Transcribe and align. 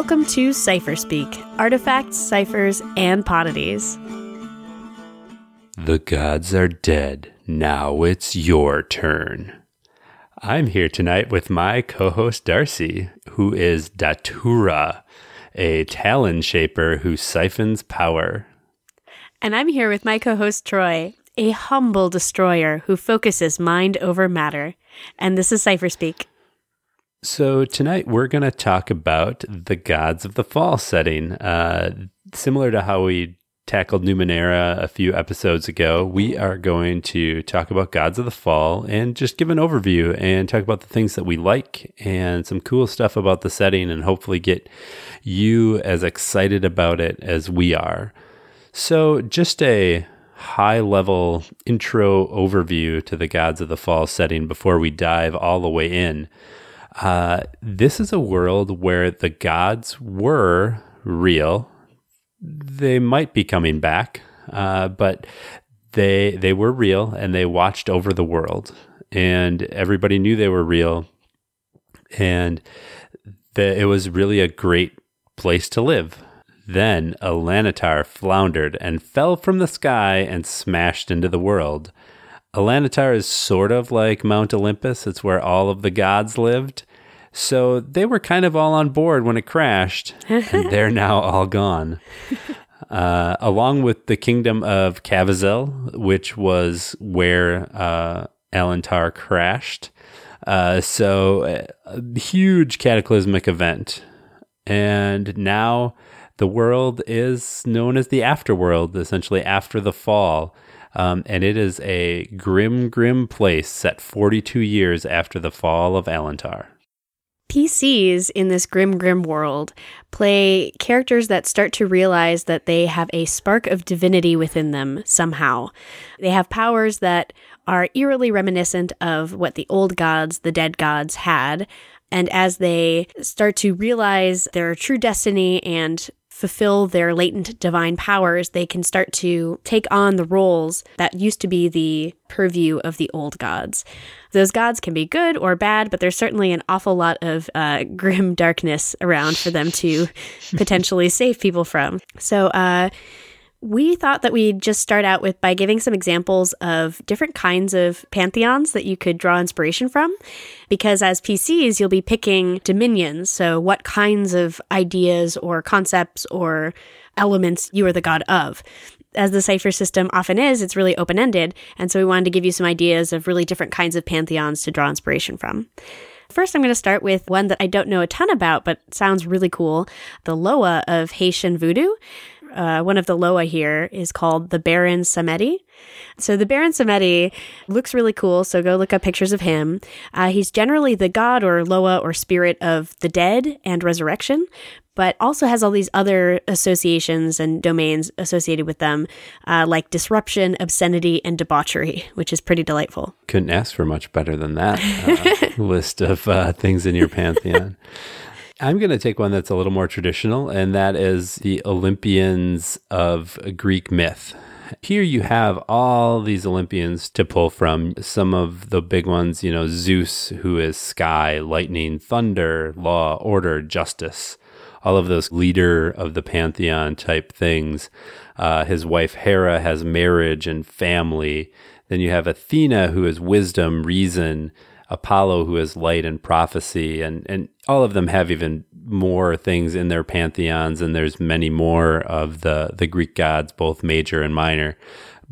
Welcome 0.00 0.24
to 0.28 0.48
Cypherspeak 0.48 1.58
artifacts, 1.58 2.16
ciphers, 2.16 2.80
and 2.96 3.22
poddities. 3.22 3.98
The 5.76 5.98
gods 5.98 6.54
are 6.54 6.68
dead. 6.68 7.34
Now 7.46 8.04
it's 8.04 8.34
your 8.34 8.82
turn. 8.82 9.52
I'm 10.38 10.68
here 10.68 10.88
tonight 10.88 11.30
with 11.30 11.50
my 11.50 11.82
co 11.82 12.08
host 12.08 12.46
Darcy, 12.46 13.10
who 13.32 13.52
is 13.52 13.90
Datura, 13.90 15.04
a 15.54 15.84
talon 15.84 16.40
shaper 16.40 16.96
who 16.96 17.18
siphons 17.18 17.82
power. 17.82 18.46
And 19.42 19.54
I'm 19.54 19.68
here 19.68 19.90
with 19.90 20.06
my 20.06 20.18
co 20.18 20.34
host 20.34 20.64
Troy, 20.64 21.14
a 21.36 21.50
humble 21.50 22.08
destroyer 22.08 22.84
who 22.86 22.96
focuses 22.96 23.60
mind 23.60 23.98
over 23.98 24.30
matter. 24.30 24.76
And 25.18 25.36
this 25.36 25.52
is 25.52 25.62
Cypherspeak. 25.62 26.24
So, 27.22 27.66
tonight 27.66 28.08
we're 28.08 28.28
going 28.28 28.44
to 28.44 28.50
talk 28.50 28.88
about 28.88 29.44
the 29.46 29.76
Gods 29.76 30.24
of 30.24 30.36
the 30.36 30.44
Fall 30.44 30.78
setting. 30.78 31.32
Uh, 31.32 32.06
similar 32.32 32.70
to 32.70 32.80
how 32.80 33.04
we 33.04 33.36
tackled 33.66 34.06
Numenera 34.06 34.82
a 34.82 34.88
few 34.88 35.12
episodes 35.12 35.68
ago, 35.68 36.02
we 36.02 36.38
are 36.38 36.56
going 36.56 37.02
to 37.02 37.42
talk 37.42 37.70
about 37.70 37.92
Gods 37.92 38.18
of 38.18 38.24
the 38.24 38.30
Fall 38.30 38.84
and 38.84 39.14
just 39.14 39.36
give 39.36 39.50
an 39.50 39.58
overview 39.58 40.18
and 40.18 40.48
talk 40.48 40.62
about 40.62 40.80
the 40.80 40.86
things 40.86 41.14
that 41.14 41.24
we 41.24 41.36
like 41.36 41.94
and 41.98 42.46
some 42.46 42.58
cool 42.58 42.86
stuff 42.86 43.18
about 43.18 43.42
the 43.42 43.50
setting 43.50 43.90
and 43.90 44.04
hopefully 44.04 44.38
get 44.38 44.66
you 45.22 45.78
as 45.80 46.02
excited 46.02 46.64
about 46.64 47.02
it 47.02 47.18
as 47.20 47.50
we 47.50 47.74
are. 47.74 48.14
So, 48.72 49.20
just 49.20 49.62
a 49.62 50.06
high 50.36 50.80
level 50.80 51.44
intro 51.66 52.28
overview 52.28 53.04
to 53.04 53.14
the 53.14 53.28
Gods 53.28 53.60
of 53.60 53.68
the 53.68 53.76
Fall 53.76 54.06
setting 54.06 54.48
before 54.48 54.78
we 54.78 54.88
dive 54.88 55.34
all 55.34 55.60
the 55.60 55.68
way 55.68 55.92
in. 55.92 56.26
Uh, 56.96 57.42
this 57.62 58.00
is 58.00 58.12
a 58.12 58.20
world 58.20 58.80
where 58.80 59.10
the 59.10 59.28
gods 59.28 60.00
were 60.00 60.82
real. 61.04 61.70
They 62.40 62.98
might 62.98 63.32
be 63.32 63.44
coming 63.44 63.80
back, 63.80 64.22
uh, 64.50 64.88
but 64.88 65.26
they 65.92 66.36
they 66.36 66.52
were 66.52 66.72
real 66.72 67.12
and 67.12 67.34
they 67.34 67.46
watched 67.46 67.88
over 67.88 68.12
the 68.12 68.24
world, 68.24 68.74
and 69.12 69.62
everybody 69.64 70.18
knew 70.18 70.36
they 70.36 70.48
were 70.48 70.64
real, 70.64 71.06
and 72.18 72.60
the, 73.54 73.78
it 73.78 73.84
was 73.84 74.10
really 74.10 74.40
a 74.40 74.48
great 74.48 74.98
place 75.36 75.68
to 75.70 75.82
live. 75.82 76.22
Then 76.66 77.14
Elanehtar 77.20 78.06
floundered 78.06 78.76
and 78.80 79.02
fell 79.02 79.36
from 79.36 79.58
the 79.58 79.66
sky 79.66 80.18
and 80.18 80.46
smashed 80.46 81.10
into 81.10 81.28
the 81.28 81.38
world. 81.38 81.92
Elanehtar 82.54 83.14
is 83.14 83.26
sort 83.26 83.70
of 83.70 83.92
like 83.92 84.24
Mount 84.24 84.52
Olympus. 84.52 85.06
It's 85.06 85.22
where 85.22 85.40
all 85.40 85.70
of 85.70 85.82
the 85.82 85.90
gods 85.90 86.36
lived. 86.36 86.84
So 87.32 87.78
they 87.78 88.04
were 88.06 88.18
kind 88.18 88.44
of 88.44 88.56
all 88.56 88.72
on 88.74 88.88
board 88.88 89.24
when 89.24 89.36
it 89.36 89.46
crashed, 89.46 90.14
and 90.28 90.44
they're 90.70 90.90
now 90.90 91.20
all 91.20 91.46
gone. 91.46 92.00
Uh, 92.88 93.36
along 93.40 93.82
with 93.82 94.06
the 94.06 94.16
kingdom 94.16 94.64
of 94.64 95.04
Cavazel, 95.04 95.96
which 95.96 96.36
was 96.36 96.96
where 96.98 97.68
uh, 97.72 98.26
Elanehtar 98.52 99.14
crashed. 99.14 99.90
Uh, 100.44 100.80
so, 100.80 101.44
a, 101.44 101.66
a 101.84 102.18
huge 102.18 102.78
cataclysmic 102.78 103.46
event. 103.46 104.02
And 104.66 105.36
now 105.36 105.94
the 106.38 106.48
world 106.48 107.00
is 107.06 107.64
known 107.64 107.96
as 107.96 108.08
the 108.08 108.20
afterworld, 108.20 108.96
essentially 108.96 109.44
after 109.44 109.80
the 109.80 109.92
fall. 109.92 110.56
Um, 110.94 111.22
and 111.26 111.44
it 111.44 111.56
is 111.56 111.80
a 111.80 112.24
grim, 112.36 112.88
grim 112.88 113.28
place 113.28 113.68
set 113.68 114.00
42 114.00 114.60
years 114.60 115.06
after 115.06 115.38
the 115.38 115.52
fall 115.52 115.96
of 115.96 116.06
Elanehtar. 116.06 116.66
PCs 117.50 118.30
in 118.30 118.46
this 118.46 118.64
grim, 118.64 118.96
grim 118.96 119.24
world 119.24 119.74
play 120.12 120.70
characters 120.78 121.26
that 121.26 121.46
start 121.46 121.72
to 121.72 121.86
realize 121.86 122.44
that 122.44 122.66
they 122.66 122.86
have 122.86 123.10
a 123.12 123.24
spark 123.24 123.66
of 123.66 123.84
divinity 123.84 124.36
within 124.36 124.70
them 124.70 125.02
somehow. 125.04 125.68
They 126.20 126.30
have 126.30 126.48
powers 126.48 127.00
that 127.00 127.32
are 127.66 127.88
eerily 127.94 128.30
reminiscent 128.30 128.92
of 129.00 129.34
what 129.34 129.56
the 129.56 129.66
old 129.68 129.96
gods, 129.96 130.40
the 130.40 130.52
dead 130.52 130.78
gods, 130.78 131.16
had. 131.16 131.66
And 132.12 132.28
as 132.28 132.58
they 132.58 133.08
start 133.20 133.56
to 133.56 133.74
realize 133.74 134.46
their 134.52 134.76
true 134.76 134.98
destiny 134.98 135.60
and 135.64 136.08
fulfill 136.40 136.86
their 136.86 137.14
latent 137.14 137.60
divine 137.60 137.98
powers, 137.98 138.50
they 138.50 138.64
can 138.64 138.82
start 138.82 139.12
to 139.12 139.60
take 139.62 139.86
on 139.90 140.16
the 140.16 140.24
roles 140.24 140.82
that 140.96 141.12
used 141.12 141.38
to 141.42 141.46
be 141.46 141.68
the 141.68 142.14
purview 142.28 142.78
of 142.78 142.96
the 142.96 143.10
old 143.12 143.36
gods. 143.38 143.84
Those 144.32 144.50
gods 144.50 144.80
can 144.80 144.94
be 144.94 145.04
good 145.04 145.36
or 145.36 145.54
bad, 145.54 145.90
but 145.90 146.00
there's 146.00 146.16
certainly 146.16 146.50
an 146.52 146.62
awful 146.66 146.96
lot 146.96 147.18
of 147.20 147.50
uh, 147.54 147.84
grim 147.96 148.34
darkness 148.34 148.96
around 149.02 149.36
for 149.36 149.50
them 149.50 149.70
to 149.72 150.06
potentially 150.56 151.10
save 151.10 151.38
people 151.38 151.64
from. 151.64 152.00
So, 152.18 152.46
uh, 152.46 152.88
we 153.62 153.94
thought 153.94 154.22
that 154.22 154.32
we'd 154.32 154.62
just 154.62 154.80
start 154.80 155.04
out 155.04 155.20
with 155.20 155.38
by 155.40 155.52
giving 155.52 155.80
some 155.80 155.92
examples 155.92 156.54
of 156.54 157.02
different 157.04 157.34
kinds 157.34 157.74
of 157.74 158.06
pantheons 158.10 158.72
that 158.72 158.86
you 158.86 158.96
could 158.96 159.18
draw 159.18 159.38
inspiration 159.38 159.88
from. 159.88 160.16
Because 160.68 161.02
as 161.02 161.20
PCs, 161.20 161.78
you'll 161.78 161.90
be 161.90 162.00
picking 162.00 162.58
dominions. 162.64 163.28
So, 163.28 163.60
what 163.60 163.84
kinds 163.84 164.32
of 164.32 164.60
ideas 164.72 165.36
or 165.36 165.60
concepts 165.60 166.24
or 166.26 166.72
elements 167.16 167.68
you 167.72 167.84
are 167.86 167.92
the 167.92 168.00
god 168.00 168.22
of. 168.28 168.62
As 169.14 169.32
the 169.32 169.42
Cypher 169.42 169.72
system 169.72 170.08
often 170.12 170.38
is, 170.38 170.62
it's 170.62 170.76
really 170.76 170.96
open 170.96 171.18
ended. 171.18 171.54
And 171.76 171.90
so, 171.90 171.98
we 171.98 172.06
wanted 172.06 172.24
to 172.24 172.30
give 172.30 172.46
you 172.46 172.52
some 172.52 172.66
ideas 172.66 173.12
of 173.12 173.26
really 173.26 173.44
different 173.44 173.72
kinds 173.72 173.94
of 173.94 174.06
pantheons 174.06 174.62
to 174.62 174.70
draw 174.70 174.88
inspiration 174.88 175.36
from. 175.36 175.68
First, 176.30 176.54
I'm 176.54 176.62
going 176.62 176.70
to 176.70 176.76
start 176.76 177.02
with 177.02 177.28
one 177.28 177.48
that 177.48 177.60
I 177.60 177.66
don't 177.66 177.88
know 177.88 178.00
a 178.00 178.06
ton 178.06 178.30
about, 178.30 178.64
but 178.64 178.80
sounds 178.94 179.26
really 179.26 179.50
cool 179.50 179.86
the 180.24 180.36
Loa 180.36 180.82
of 180.86 181.10
Haitian 181.10 181.58
voodoo 181.58 181.90
uh, 182.54 182.82
one 182.82 182.96
of 182.96 183.06
the 183.06 183.16
Loa 183.16 183.44
here 183.44 183.88
is 183.92 184.12
called 184.12 184.50
the 184.50 184.58
Baron 184.58 185.00
Samedi. 185.00 185.58
So 186.18 186.36
the 186.36 186.46
Baron 186.46 186.72
Samedi 186.72 187.32
looks 187.68 187.94
really 187.94 188.12
cool. 188.12 188.44
So 188.44 188.62
go 188.62 188.76
look 188.76 188.92
up 188.92 189.02
pictures 189.02 189.32
of 189.32 189.40
him. 189.40 189.80
Uh, 190.12 190.30
he's 190.30 190.50
generally 190.50 190.94
the 190.94 191.08
god 191.08 191.42
or 191.42 191.64
Loa 191.64 191.98
or 191.98 192.12
spirit 192.12 192.58
of 192.60 192.98
the 193.00 193.08
dead 193.08 193.58
and 193.64 193.82
resurrection, 193.82 194.46
but 194.94 195.16
also 195.18 195.46
has 195.46 195.62
all 195.62 195.70
these 195.70 195.88
other 195.94 196.40
associations 196.46 197.40
and 197.40 197.62
domains 197.62 198.10
associated 198.18 198.66
with 198.66 198.78
them, 198.78 199.06
uh, 199.46 199.64
like 199.66 199.88
disruption, 199.90 200.56
obscenity, 200.60 201.24
and 201.24 201.38
debauchery, 201.38 202.04
which 202.14 202.32
is 202.32 202.40
pretty 202.40 202.62
delightful. 202.62 203.14
Couldn't 203.26 203.50
ask 203.50 203.74
for 203.74 203.86
much 203.86 204.12
better 204.12 204.36
than 204.36 204.56
that 204.56 204.78
uh, 204.78 205.62
list 205.62 206.00
of 206.00 206.28
uh, 206.28 206.52
things 206.52 206.84
in 206.84 206.94
your 206.94 207.08
pantheon. 207.08 207.76
I'm 208.62 208.78
going 208.78 208.90
to 208.90 208.98
take 208.98 209.18
one 209.18 209.30
that's 209.30 209.48
a 209.48 209.54
little 209.54 209.72
more 209.72 209.88
traditional, 209.88 210.50
and 210.50 210.74
that 210.74 210.94
is 210.94 211.36
the 211.36 211.62
Olympians 211.64 212.78
of 212.90 213.38
Greek 213.56 213.90
myth. 213.90 214.34
Here 214.82 215.00
you 215.00 215.22
have 215.22 215.56
all 215.66 216.20
these 216.20 216.44
Olympians 216.44 217.08
to 217.10 217.24
pull 217.24 217.48
from. 217.48 217.94
Some 218.02 218.34
of 218.34 218.68
the 218.68 218.82
big 218.82 219.06
ones, 219.06 219.42
you 219.42 219.50
know, 219.50 219.66
Zeus, 219.66 220.28
who 220.28 220.58
is 220.58 220.76
sky, 220.76 221.38
lightning, 221.38 221.98
thunder, 221.98 222.74
law, 222.76 223.16
order, 223.22 223.62
justice, 223.62 224.36
all 224.84 224.98
of 224.98 225.06
those 225.06 225.32
leader 225.32 225.88
of 225.88 226.12
the 226.12 226.22
pantheon 226.22 226.96
type 226.96 227.32
things. 227.32 227.88
Uh, 228.36 228.66
his 228.66 228.84
wife 228.84 229.14
Hera 229.14 229.60
has 229.60 229.84
marriage 229.84 230.46
and 230.46 230.66
family. 230.66 231.50
Then 231.88 232.00
you 232.00 232.10
have 232.10 232.26
Athena, 232.26 232.88
who 232.88 233.06
is 233.06 233.20
wisdom, 233.20 233.84
reason, 233.84 234.52
Apollo, 234.90 235.44
who 235.44 235.56
is 235.56 235.76
light 235.76 236.04
and 236.04 236.22
prophecy, 236.22 237.00
and 237.00 237.24
and 237.28 237.48
all 237.68 237.84
of 237.84 237.94
them 237.94 238.08
have 238.08 238.30
even 238.30 238.64
more 238.84 239.36
things 239.36 239.74
in 239.74 239.88
their 239.88 240.04
pantheons, 240.04 240.80
and 240.80 240.94
there's 240.94 241.20
many 241.20 241.48
more 241.48 242.00
of 242.00 242.40
the 242.40 242.70
the 242.74 242.86
Greek 242.86 243.14
gods, 243.14 243.52
both 243.52 243.82
major 243.82 244.22
and 244.22 244.34
minor. 244.34 244.76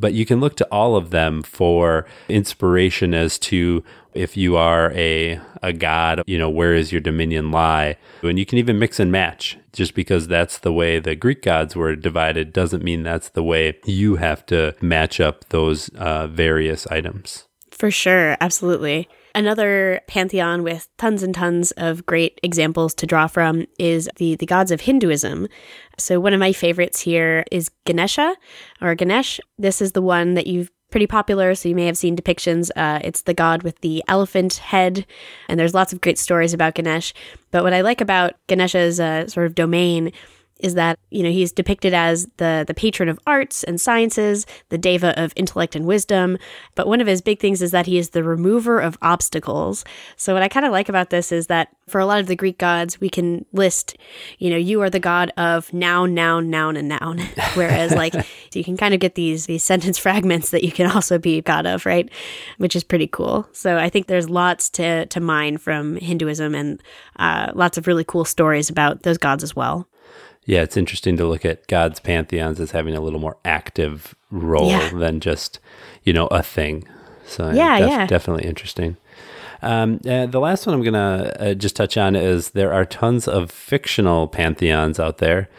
But 0.01 0.15
you 0.15 0.25
can 0.25 0.39
look 0.39 0.57
to 0.59 0.69
all 0.71 0.95
of 0.95 1.11
them 1.11 1.43
for 1.43 2.07
inspiration 2.29 3.15
as 3.15 3.37
to 3.41 3.83
if 4.15 4.37
you 4.37 4.57
are 4.57 4.93
a 4.93 5.41
a 5.63 5.73
god, 5.73 6.23
you 6.27 6.39
know, 6.39 6.49
where 6.49 6.75
is 6.75 6.93
your 6.93 7.01
dominion 7.01 7.51
lie? 7.51 7.97
And 8.23 8.39
you 8.39 8.47
can 8.47 8.59
even 8.59 8.79
mix 8.79 9.01
and 9.01 9.11
match. 9.11 9.59
Just 9.73 9.95
because 9.95 10.29
that's 10.29 10.59
the 10.59 10.73
way 10.73 10.99
the 10.99 11.15
Greek 11.15 11.43
gods 11.43 11.77
were 11.77 11.95
divided 11.97 12.53
doesn't 12.53 12.83
mean 12.83 13.03
that's 13.03 13.29
the 13.31 13.43
way 13.43 13.79
you 13.85 14.17
have 14.17 14.47
to 14.47 14.75
match 14.81 15.21
up 15.21 15.49
those 15.49 15.89
uh, 15.91 16.27
various 16.29 16.87
items. 16.89 17.45
For 17.71 17.91
sure, 17.91 18.37
absolutely. 18.41 19.09
Another 19.35 20.01
pantheon 20.09 20.63
with 20.63 20.89
tons 20.97 21.23
and 21.23 21.35
tons 21.35 21.71
of 21.73 22.07
great 22.07 22.39
examples 22.43 22.95
to 22.95 23.07
draw 23.07 23.27
from 23.27 23.67
is 23.79 24.09
the, 24.17 24.37
the 24.37 24.47
gods 24.47 24.71
of 24.71 24.83
Hinduism. 24.83 25.49
So, 25.99 26.21
one 26.21 26.33
of 26.33 26.41
my 26.41 26.53
favorites 26.53 27.01
here 27.01 27.45
is 27.51 27.71
Ganesha 27.87 28.37
or 28.81 28.95
Ganesh. 28.95 29.41
This 29.59 29.81
is 29.83 29.93
the 29.93 30.03
one 30.03 30.35
that 30.35 30.47
you've 30.47 30.71
pretty 30.91 31.07
popular, 31.07 31.55
so 31.55 31.69
you 31.69 31.75
may 31.75 31.87
have 31.87 31.99
seen 31.99 32.17
depictions. 32.17 32.71
Uh, 32.75 33.01
it's 33.05 33.23
the 33.23 33.35
god 33.35 33.63
with 33.63 33.81
the 33.81 34.03
elephant 34.09 34.55
head, 34.55 35.07
and 35.49 35.61
there's 35.61 35.75
lots 35.75 35.93
of 35.93 36.01
great 36.01 36.19
stories 36.19 36.55
about 36.55 36.75
Ganesh. 36.75 37.13
But 37.51 37.63
what 37.63 37.75
I 37.75 37.83
like 37.83 38.01
about 38.01 38.35
Ganesha's 38.47 38.99
uh, 38.99 39.27
sort 39.29 39.47
of 39.47 39.55
domain 39.55 40.13
is 40.59 40.75
that 40.75 40.99
you 41.11 41.23
know 41.23 41.31
he's 41.31 41.53
depicted 41.53 41.95
as 41.95 42.27
the 42.37 42.65
the 42.67 42.75
patron 42.75 43.09
of 43.09 43.19
arts 43.27 43.65
and 43.65 43.81
sciences, 43.81 44.47
the 44.69 44.79
deva 44.79 45.19
of 45.21 45.33
intellect 45.37 45.77
and 45.77 45.87
wisdom. 45.87 46.39
But 46.75 46.87
one 46.87 47.01
of 47.01 47.07
his 47.07 47.23
big 47.23 47.41
things 47.41 47.63
is 47.63 47.71
that 47.71 47.87
he 47.87 47.99
is 47.99 48.11
the 48.11 48.25
remover 48.25 48.81
of 48.81 48.99
obstacles. 49.03 49.85
So 50.17 50.35
what 50.35 50.43
I 50.43 50.49
kind 50.49 50.67
of 50.67 50.73
like 50.73 50.89
about 50.89 51.11
this 51.11 51.33
is 51.33 51.47
that 51.47 51.69
for 51.89 52.01
a 52.01 52.07
lot 52.07 52.21
of 52.21 52.27
the 52.27 52.37
Greek 52.37 52.59
gods, 52.59 53.01
we 53.01 53.09
can 53.09 53.47
list, 53.53 53.97
you 54.39 54.51
know, 54.51 54.57
you 54.57 54.83
are 54.83 54.91
the 54.91 55.01
god 55.01 55.33
of 55.37 55.73
noun, 55.73 56.15
noun, 56.15 56.51
noun, 56.51 56.77
and 56.77 56.89
noun. 56.89 57.19
Whereas 57.55 57.93
like 57.93 58.15
you 58.55 58.65
can 58.65 58.77
kind 58.77 58.95
of 58.95 59.01
get 59.01 59.15
these 59.15 59.47
these 59.47 59.65
sentence 59.65 59.99
fragments 60.09 60.51
that 60.51 60.65
you 60.65 60.73
can 60.73 60.91
also 60.91 61.19
be 61.19 61.41
god 61.41 61.67
of, 61.67 61.87
right? 61.87 62.11
Which 62.59 62.77
is 62.77 62.85
pretty 62.85 63.07
cool. 63.07 63.49
So 63.53 63.79
I 63.79 63.89
think 63.89 64.07
there's 64.07 64.29
lots 64.29 64.69
to 64.71 65.07
to 65.07 65.21
mine 65.21 65.59
from 65.59 65.97
Hinduism 65.97 66.55
and 66.55 66.83
uh, 67.17 67.53
lots 67.55 67.79
of 67.79 67.87
really 67.87 68.05
cool 68.05 68.25
stories 68.25 68.71
about 68.71 69.03
those 69.03 69.19
gods 69.19 69.43
as 69.43 69.55
well. 69.55 69.89
Yeah, 70.49 70.63
it's 70.63 70.79
interesting 70.79 71.19
to 71.19 71.27
look 71.27 71.45
at 71.45 71.67
God's 71.67 72.01
pantheons 72.01 72.59
as 72.59 72.71
having 72.71 72.95
a 72.95 73.03
little 73.03 73.21
more 73.21 73.37
active 73.45 74.15
role 74.31 74.71
yeah. 74.71 74.89
than 74.95 75.21
just, 75.21 75.61
you 76.05 76.15
know, 76.15 76.27
a 76.29 76.43
thing. 76.43 76.89
So 77.27 77.51
yeah, 77.51 77.79
def- 77.79 77.89
yeah. 77.91 78.07
definitely 78.07 78.49
interesting. 78.49 78.97
Um, 79.61 80.01
uh, 80.09 80.25
the 80.25 80.41
last 80.41 80.67
one 80.67 80.75
I'm 80.75 80.83
going 80.83 80.95
to 80.95 81.51
uh, 81.51 81.53
just 81.53 81.77
touch 81.77 81.99
on 81.99 82.17
is 82.17 82.53
there 82.53 82.73
are 82.73 82.87
tons 82.87 83.29
of 83.29 83.51
fictional 83.51 84.27
pantheons 84.27 84.99
out 84.99 85.19
there. 85.19 85.51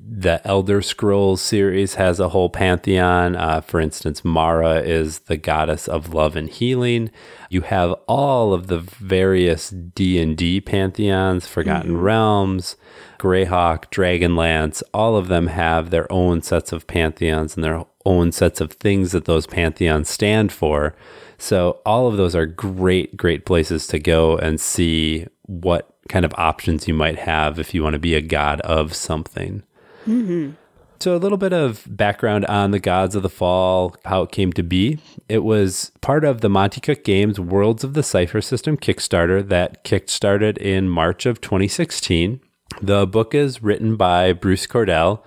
The 0.00 0.40
Elder 0.46 0.80
Scrolls 0.80 1.40
series 1.40 1.96
has 1.96 2.20
a 2.20 2.28
whole 2.28 2.50
pantheon. 2.50 3.34
Uh, 3.34 3.60
for 3.60 3.80
instance, 3.80 4.24
Mara 4.24 4.80
is 4.80 5.20
the 5.20 5.36
goddess 5.36 5.88
of 5.88 6.14
love 6.14 6.36
and 6.36 6.48
healing. 6.48 7.10
You 7.50 7.62
have 7.62 7.92
all 8.06 8.54
of 8.54 8.68
the 8.68 8.78
various 8.78 9.70
D 9.70 10.20
and 10.20 10.36
D 10.36 10.60
pantheons, 10.60 11.48
Forgotten 11.48 11.94
mm-hmm. 11.94 12.00
Realms, 12.00 12.76
Greyhawk, 13.18 13.90
Dragonlance, 13.90 14.84
all 14.94 15.16
of 15.16 15.26
them 15.26 15.48
have 15.48 15.90
their 15.90 16.10
own 16.12 16.42
sets 16.42 16.72
of 16.72 16.86
pantheons 16.86 17.56
and 17.56 17.64
their 17.64 17.84
own 18.06 18.30
sets 18.30 18.60
of 18.60 18.70
things 18.72 19.10
that 19.10 19.24
those 19.24 19.48
pantheons 19.48 20.08
stand 20.08 20.52
for. 20.52 20.94
So 21.38 21.80
all 21.84 22.06
of 22.06 22.16
those 22.16 22.36
are 22.36 22.46
great, 22.46 23.16
great 23.16 23.44
places 23.44 23.88
to 23.88 23.98
go 23.98 24.38
and 24.38 24.60
see 24.60 25.26
what 25.42 25.92
kind 26.08 26.24
of 26.24 26.32
options 26.38 26.86
you 26.86 26.94
might 26.94 27.18
have 27.18 27.58
if 27.58 27.74
you 27.74 27.82
want 27.82 27.94
to 27.94 27.98
be 27.98 28.14
a 28.14 28.22
god 28.22 28.60
of 28.60 28.94
something. 28.94 29.64
Mm-hmm. 30.06 30.52
So, 31.00 31.14
a 31.14 31.18
little 31.18 31.38
bit 31.38 31.52
of 31.52 31.84
background 31.86 32.44
on 32.46 32.72
the 32.72 32.80
Gods 32.80 33.14
of 33.14 33.22
the 33.22 33.28
Fall, 33.28 33.94
how 34.04 34.22
it 34.22 34.32
came 34.32 34.52
to 34.54 34.64
be. 34.64 34.98
It 35.28 35.44
was 35.44 35.92
part 36.00 36.24
of 36.24 36.40
the 36.40 36.48
Monte 36.48 36.80
Cook 36.80 37.04
Games 37.04 37.38
Worlds 37.38 37.84
of 37.84 37.94
the 37.94 38.02
Cypher 38.02 38.40
System 38.40 38.76
Kickstarter 38.76 39.46
that 39.48 39.84
kickstarted 39.84 40.58
in 40.58 40.88
March 40.88 41.24
of 41.24 41.40
2016. 41.40 42.40
The 42.82 43.06
book 43.06 43.32
is 43.32 43.62
written 43.62 43.96
by 43.96 44.32
Bruce 44.32 44.66
Cordell 44.66 45.22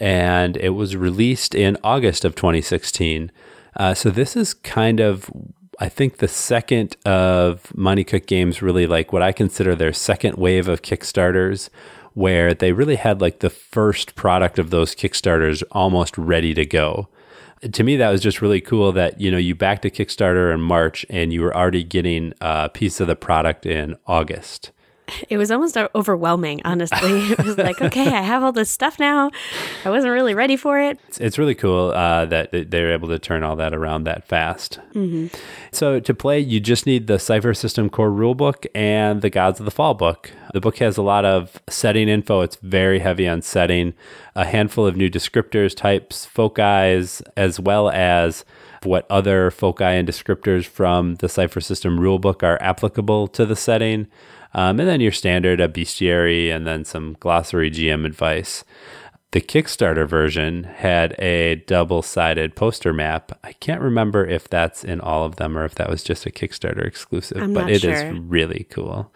and 0.00 0.56
it 0.56 0.70
was 0.70 0.96
released 0.96 1.54
in 1.54 1.76
August 1.84 2.24
of 2.24 2.34
2016. 2.34 3.30
Uh, 3.76 3.94
so 3.94 4.10
this 4.10 4.36
is 4.36 4.54
kind 4.54 5.00
of, 5.00 5.30
I 5.78 5.88
think, 5.88 6.18
the 6.18 6.28
second 6.28 6.96
of 7.04 7.76
Monte 7.76 8.04
Cook 8.04 8.26
Games 8.26 8.62
really 8.62 8.86
like 8.86 9.12
what 9.12 9.22
I 9.22 9.32
consider 9.32 9.74
their 9.74 9.92
second 9.92 10.36
wave 10.36 10.68
of 10.68 10.82
Kickstarters, 10.82 11.70
where 12.14 12.54
they 12.54 12.72
really 12.72 12.96
had 12.96 13.20
like 13.20 13.40
the 13.40 13.50
first 13.50 14.14
product 14.14 14.58
of 14.58 14.70
those 14.70 14.94
Kickstarters 14.94 15.62
almost 15.72 16.16
ready 16.18 16.54
to 16.54 16.66
go. 16.66 17.08
To 17.70 17.84
me, 17.84 17.96
that 17.96 18.10
was 18.10 18.20
just 18.20 18.42
really 18.42 18.60
cool 18.60 18.92
that 18.92 19.20
you 19.20 19.30
know 19.30 19.38
you 19.38 19.54
backed 19.54 19.84
a 19.84 19.90
Kickstarter 19.90 20.52
in 20.52 20.60
March 20.60 21.06
and 21.08 21.32
you 21.32 21.42
were 21.42 21.56
already 21.56 21.84
getting 21.84 22.32
a 22.40 22.68
piece 22.68 23.00
of 23.00 23.06
the 23.06 23.16
product 23.16 23.66
in 23.66 23.96
August 24.06 24.72
it 25.28 25.36
was 25.36 25.50
almost 25.50 25.76
overwhelming, 25.94 26.60
honestly. 26.64 27.32
It 27.32 27.44
was 27.44 27.58
like, 27.58 27.80
okay, 27.82 28.08
I 28.08 28.22
have 28.22 28.42
all 28.42 28.52
this 28.52 28.70
stuff 28.70 28.98
now. 28.98 29.30
I 29.84 29.90
wasn't 29.90 30.12
really 30.12 30.34
ready 30.34 30.56
for 30.56 30.80
it. 30.80 30.98
It's, 31.08 31.20
it's 31.20 31.38
really 31.38 31.54
cool 31.54 31.90
uh, 31.90 32.26
that 32.26 32.70
they're 32.70 32.92
able 32.92 33.08
to 33.08 33.18
turn 33.18 33.42
all 33.42 33.56
that 33.56 33.74
around 33.74 34.04
that 34.04 34.26
fast. 34.26 34.78
Mm-hmm. 34.94 35.28
So, 35.72 36.00
to 36.00 36.14
play, 36.14 36.38
you 36.40 36.60
just 36.60 36.86
need 36.86 37.06
the 37.06 37.18
Cypher 37.18 37.54
System 37.54 37.90
Core 37.90 38.10
Rulebook 38.10 38.66
and 38.74 39.22
the 39.22 39.30
Gods 39.30 39.60
of 39.60 39.64
the 39.64 39.70
Fall 39.70 39.94
book. 39.94 40.30
The 40.52 40.60
book 40.60 40.78
has 40.78 40.96
a 40.96 41.02
lot 41.02 41.24
of 41.24 41.60
setting 41.68 42.08
info, 42.08 42.42
it's 42.42 42.56
very 42.56 42.98
heavy 42.98 43.26
on 43.26 43.42
setting, 43.42 43.94
a 44.34 44.44
handful 44.44 44.86
of 44.86 44.96
new 44.96 45.08
descriptors, 45.08 45.74
types, 45.74 46.26
foci, 46.26 47.22
as 47.36 47.60
well 47.60 47.90
as 47.90 48.44
what 48.84 49.06
other 49.10 49.50
foci 49.50 49.84
and 49.84 50.08
descriptors 50.08 50.66
from 50.66 51.16
the 51.16 51.28
Cypher 51.28 51.60
System 51.60 51.98
rulebook 51.98 52.42
are 52.42 52.60
applicable 52.60 53.28
to 53.28 53.46
the 53.46 53.56
setting. 53.56 54.08
Um, 54.54 54.80
and 54.80 54.88
then 54.88 55.00
your 55.00 55.12
standard, 55.12 55.60
a 55.60 55.68
bestiary, 55.68 56.54
and 56.54 56.66
then 56.66 56.84
some 56.84 57.16
glossary 57.20 57.70
GM 57.70 58.04
advice. 58.04 58.64
The 59.32 59.40
Kickstarter 59.40 60.06
version 60.06 60.64
had 60.64 61.18
a 61.18 61.54
double 61.66 62.02
sided 62.02 62.54
poster 62.54 62.92
map. 62.92 63.32
I 63.42 63.54
can't 63.54 63.80
remember 63.80 64.26
if 64.26 64.46
that's 64.46 64.84
in 64.84 65.00
all 65.00 65.24
of 65.24 65.36
them 65.36 65.56
or 65.56 65.64
if 65.64 65.74
that 65.76 65.88
was 65.88 66.02
just 66.02 66.26
a 66.26 66.30
Kickstarter 66.30 66.84
exclusive, 66.84 67.42
I'm 67.42 67.54
but 67.54 67.70
it 67.70 67.80
sure. 67.80 67.94
is 67.94 68.18
really 68.18 68.66
cool. 68.68 69.10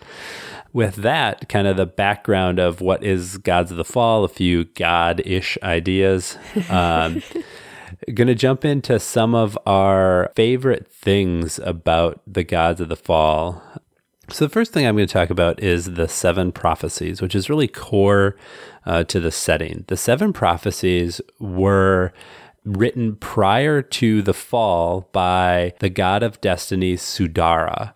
With 0.72 0.96
that, 0.96 1.50
kind 1.50 1.66
of 1.66 1.76
the 1.76 1.84
background 1.84 2.58
of 2.58 2.80
what 2.80 3.04
is 3.04 3.36
Gods 3.36 3.70
of 3.70 3.76
the 3.76 3.84
Fall, 3.84 4.24
a 4.24 4.28
few 4.28 4.64
God 4.64 5.20
ish 5.26 5.58
ideas. 5.62 6.38
Um, 6.70 7.22
going 8.14 8.28
to 8.28 8.34
jump 8.34 8.64
into 8.64 8.98
some 8.98 9.34
of 9.34 9.58
our 9.66 10.32
favorite 10.34 10.90
things 10.90 11.58
about 11.58 12.20
the 12.26 12.44
Gods 12.44 12.80
of 12.80 12.88
the 12.88 12.96
Fall. 12.96 13.62
So, 14.28 14.44
the 14.44 14.50
first 14.50 14.72
thing 14.72 14.86
I'm 14.86 14.96
going 14.96 15.06
to 15.06 15.12
talk 15.12 15.30
about 15.30 15.62
is 15.62 15.94
the 15.94 16.08
seven 16.08 16.50
prophecies, 16.50 17.22
which 17.22 17.34
is 17.34 17.48
really 17.48 17.68
core 17.68 18.36
uh, 18.84 19.04
to 19.04 19.20
the 19.20 19.30
setting. 19.30 19.84
The 19.86 19.96
seven 19.96 20.32
prophecies 20.32 21.20
were 21.38 22.12
written 22.64 23.14
prior 23.16 23.82
to 23.82 24.22
the 24.22 24.34
fall 24.34 25.08
by 25.12 25.74
the 25.78 25.88
god 25.88 26.24
of 26.24 26.40
destiny, 26.40 26.96
Sudara 26.96 27.94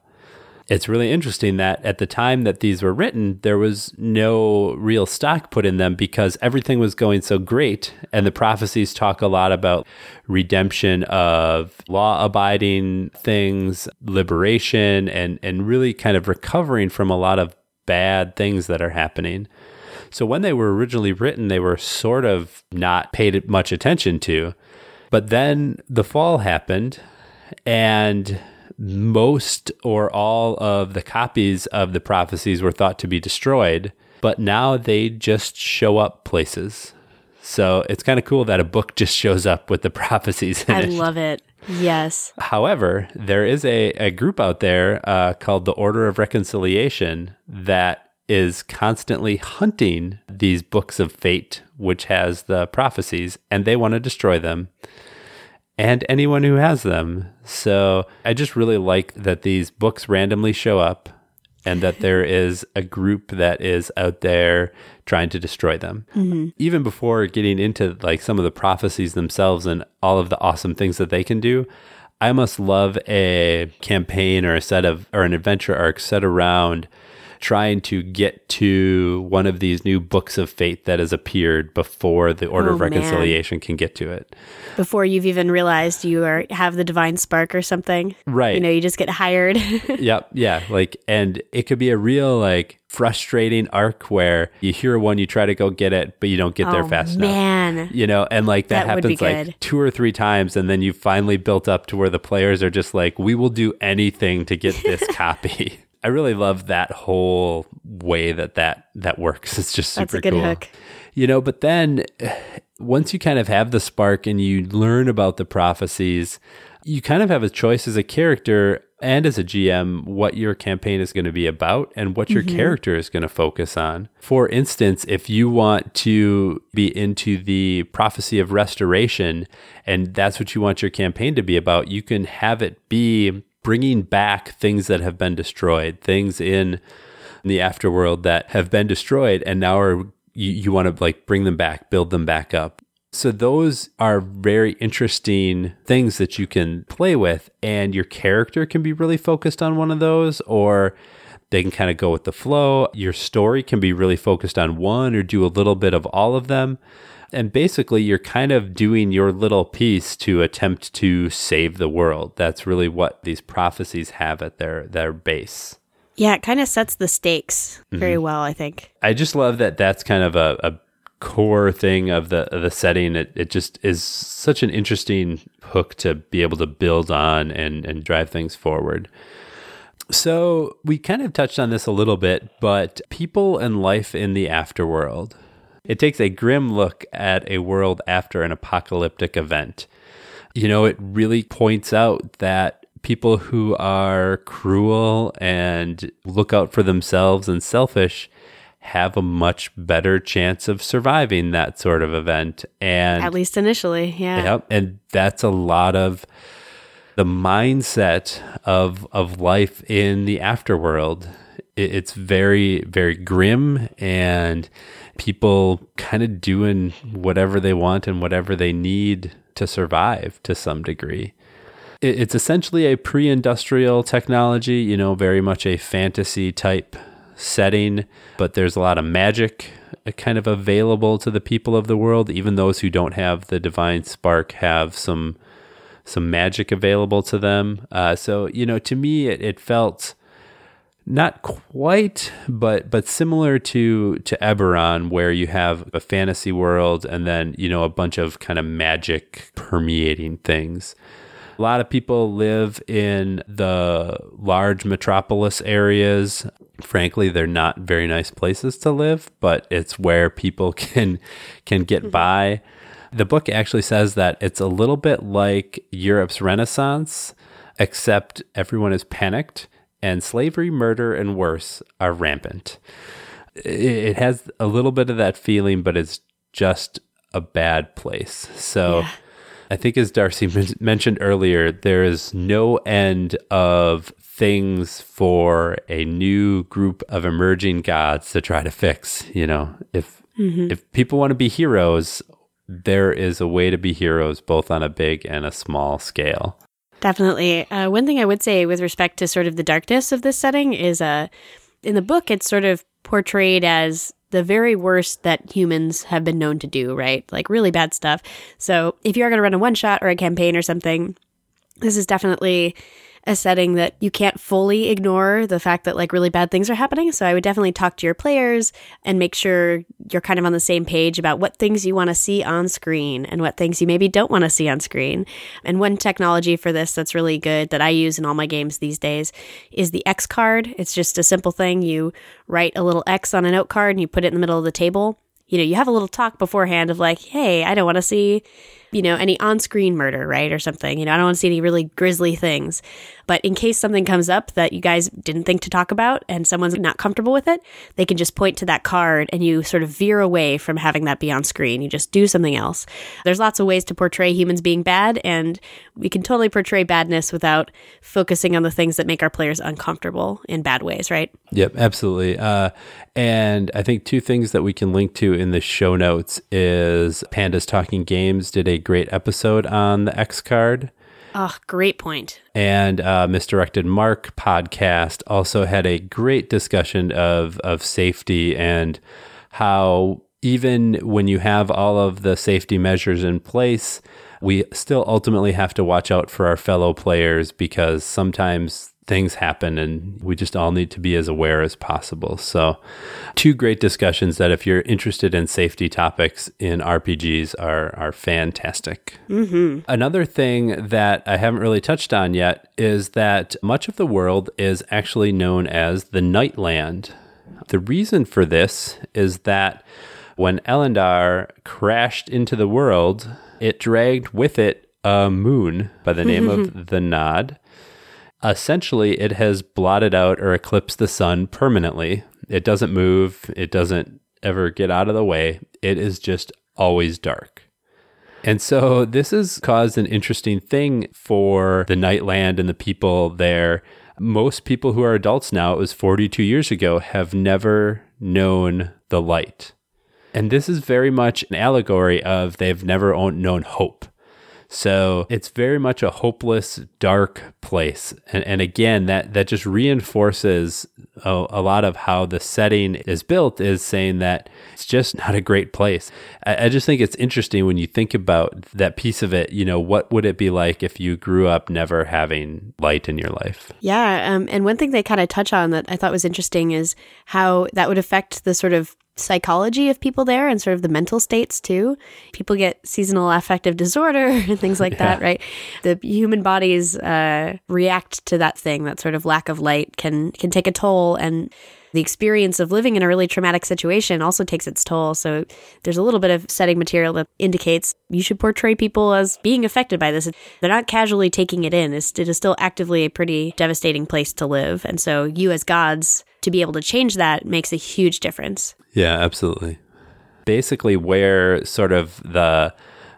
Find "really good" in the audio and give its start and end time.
327.14-327.70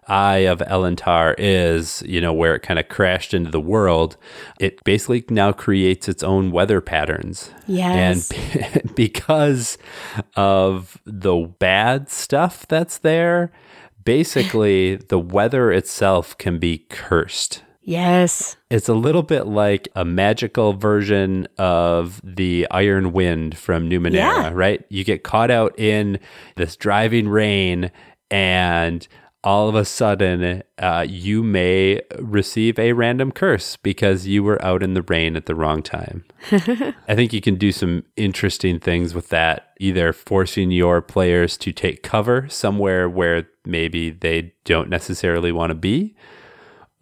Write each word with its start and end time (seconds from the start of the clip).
eye 0.08 0.38
of 0.38 0.58
Elanehtar 0.58 1.34
is, 1.38 2.02
you 2.06 2.20
know, 2.20 2.32
where 2.32 2.54
it 2.54 2.60
kind 2.60 2.78
of 2.78 2.88
crashed 2.88 3.32
into 3.32 3.50
the 3.50 3.60
world, 3.60 4.16
it 4.58 4.82
basically 4.84 5.24
now 5.30 5.52
creates 5.52 6.08
its 6.08 6.22
own 6.22 6.50
weather 6.50 6.80
patterns. 6.80 7.50
Yes. 7.66 8.30
And 8.32 8.94
because 8.94 9.78
of 10.36 11.00
the 11.06 11.36
bad 11.58 12.10
stuff 12.10 12.66
that's 12.66 12.98
there, 12.98 13.52
basically 14.04 14.96
the 14.96 15.18
weather 15.18 15.70
itself 15.70 16.36
can 16.36 16.58
be 16.58 16.78
cursed. 16.90 17.62
Yes. 17.82 18.56
It's 18.70 18.88
a 18.88 18.94
little 18.94 19.22
bit 19.22 19.46
like 19.46 19.88
a 19.96 20.04
magical 20.04 20.72
version 20.72 21.48
of 21.58 22.20
the 22.22 22.66
Iron 22.70 23.12
Wind 23.12 23.56
from 23.58 23.90
Numenera, 23.90 24.12
yeah. 24.12 24.50
right? 24.52 24.84
You 24.88 25.04
get 25.04 25.24
caught 25.24 25.50
out 25.50 25.78
in 25.78 26.18
this 26.56 26.76
driving 26.76 27.28
rain 27.28 27.90
and 28.30 29.06
all 29.44 29.68
of 29.68 29.74
a 29.74 29.84
sudden 29.84 30.62
uh, 30.78 31.04
you 31.08 31.42
may 31.42 32.00
receive 32.20 32.78
a 32.78 32.92
random 32.92 33.32
curse 33.32 33.76
because 33.76 34.26
you 34.26 34.44
were 34.44 34.62
out 34.64 34.84
in 34.84 34.94
the 34.94 35.02
rain 35.02 35.34
at 35.34 35.46
the 35.46 35.54
wrong 35.54 35.82
time. 35.82 36.24
I 36.52 37.16
think 37.16 37.32
you 37.32 37.40
can 37.40 37.56
do 37.56 37.72
some 37.72 38.04
interesting 38.16 38.78
things 38.78 39.14
with 39.14 39.30
that, 39.30 39.72
either 39.80 40.12
forcing 40.12 40.70
your 40.70 41.02
players 41.02 41.56
to 41.58 41.72
take 41.72 42.04
cover 42.04 42.48
somewhere 42.48 43.08
where 43.08 43.48
maybe 43.64 44.10
they 44.10 44.52
don't 44.64 44.88
necessarily 44.88 45.50
want 45.50 45.70
to 45.70 45.74
be 45.74 46.14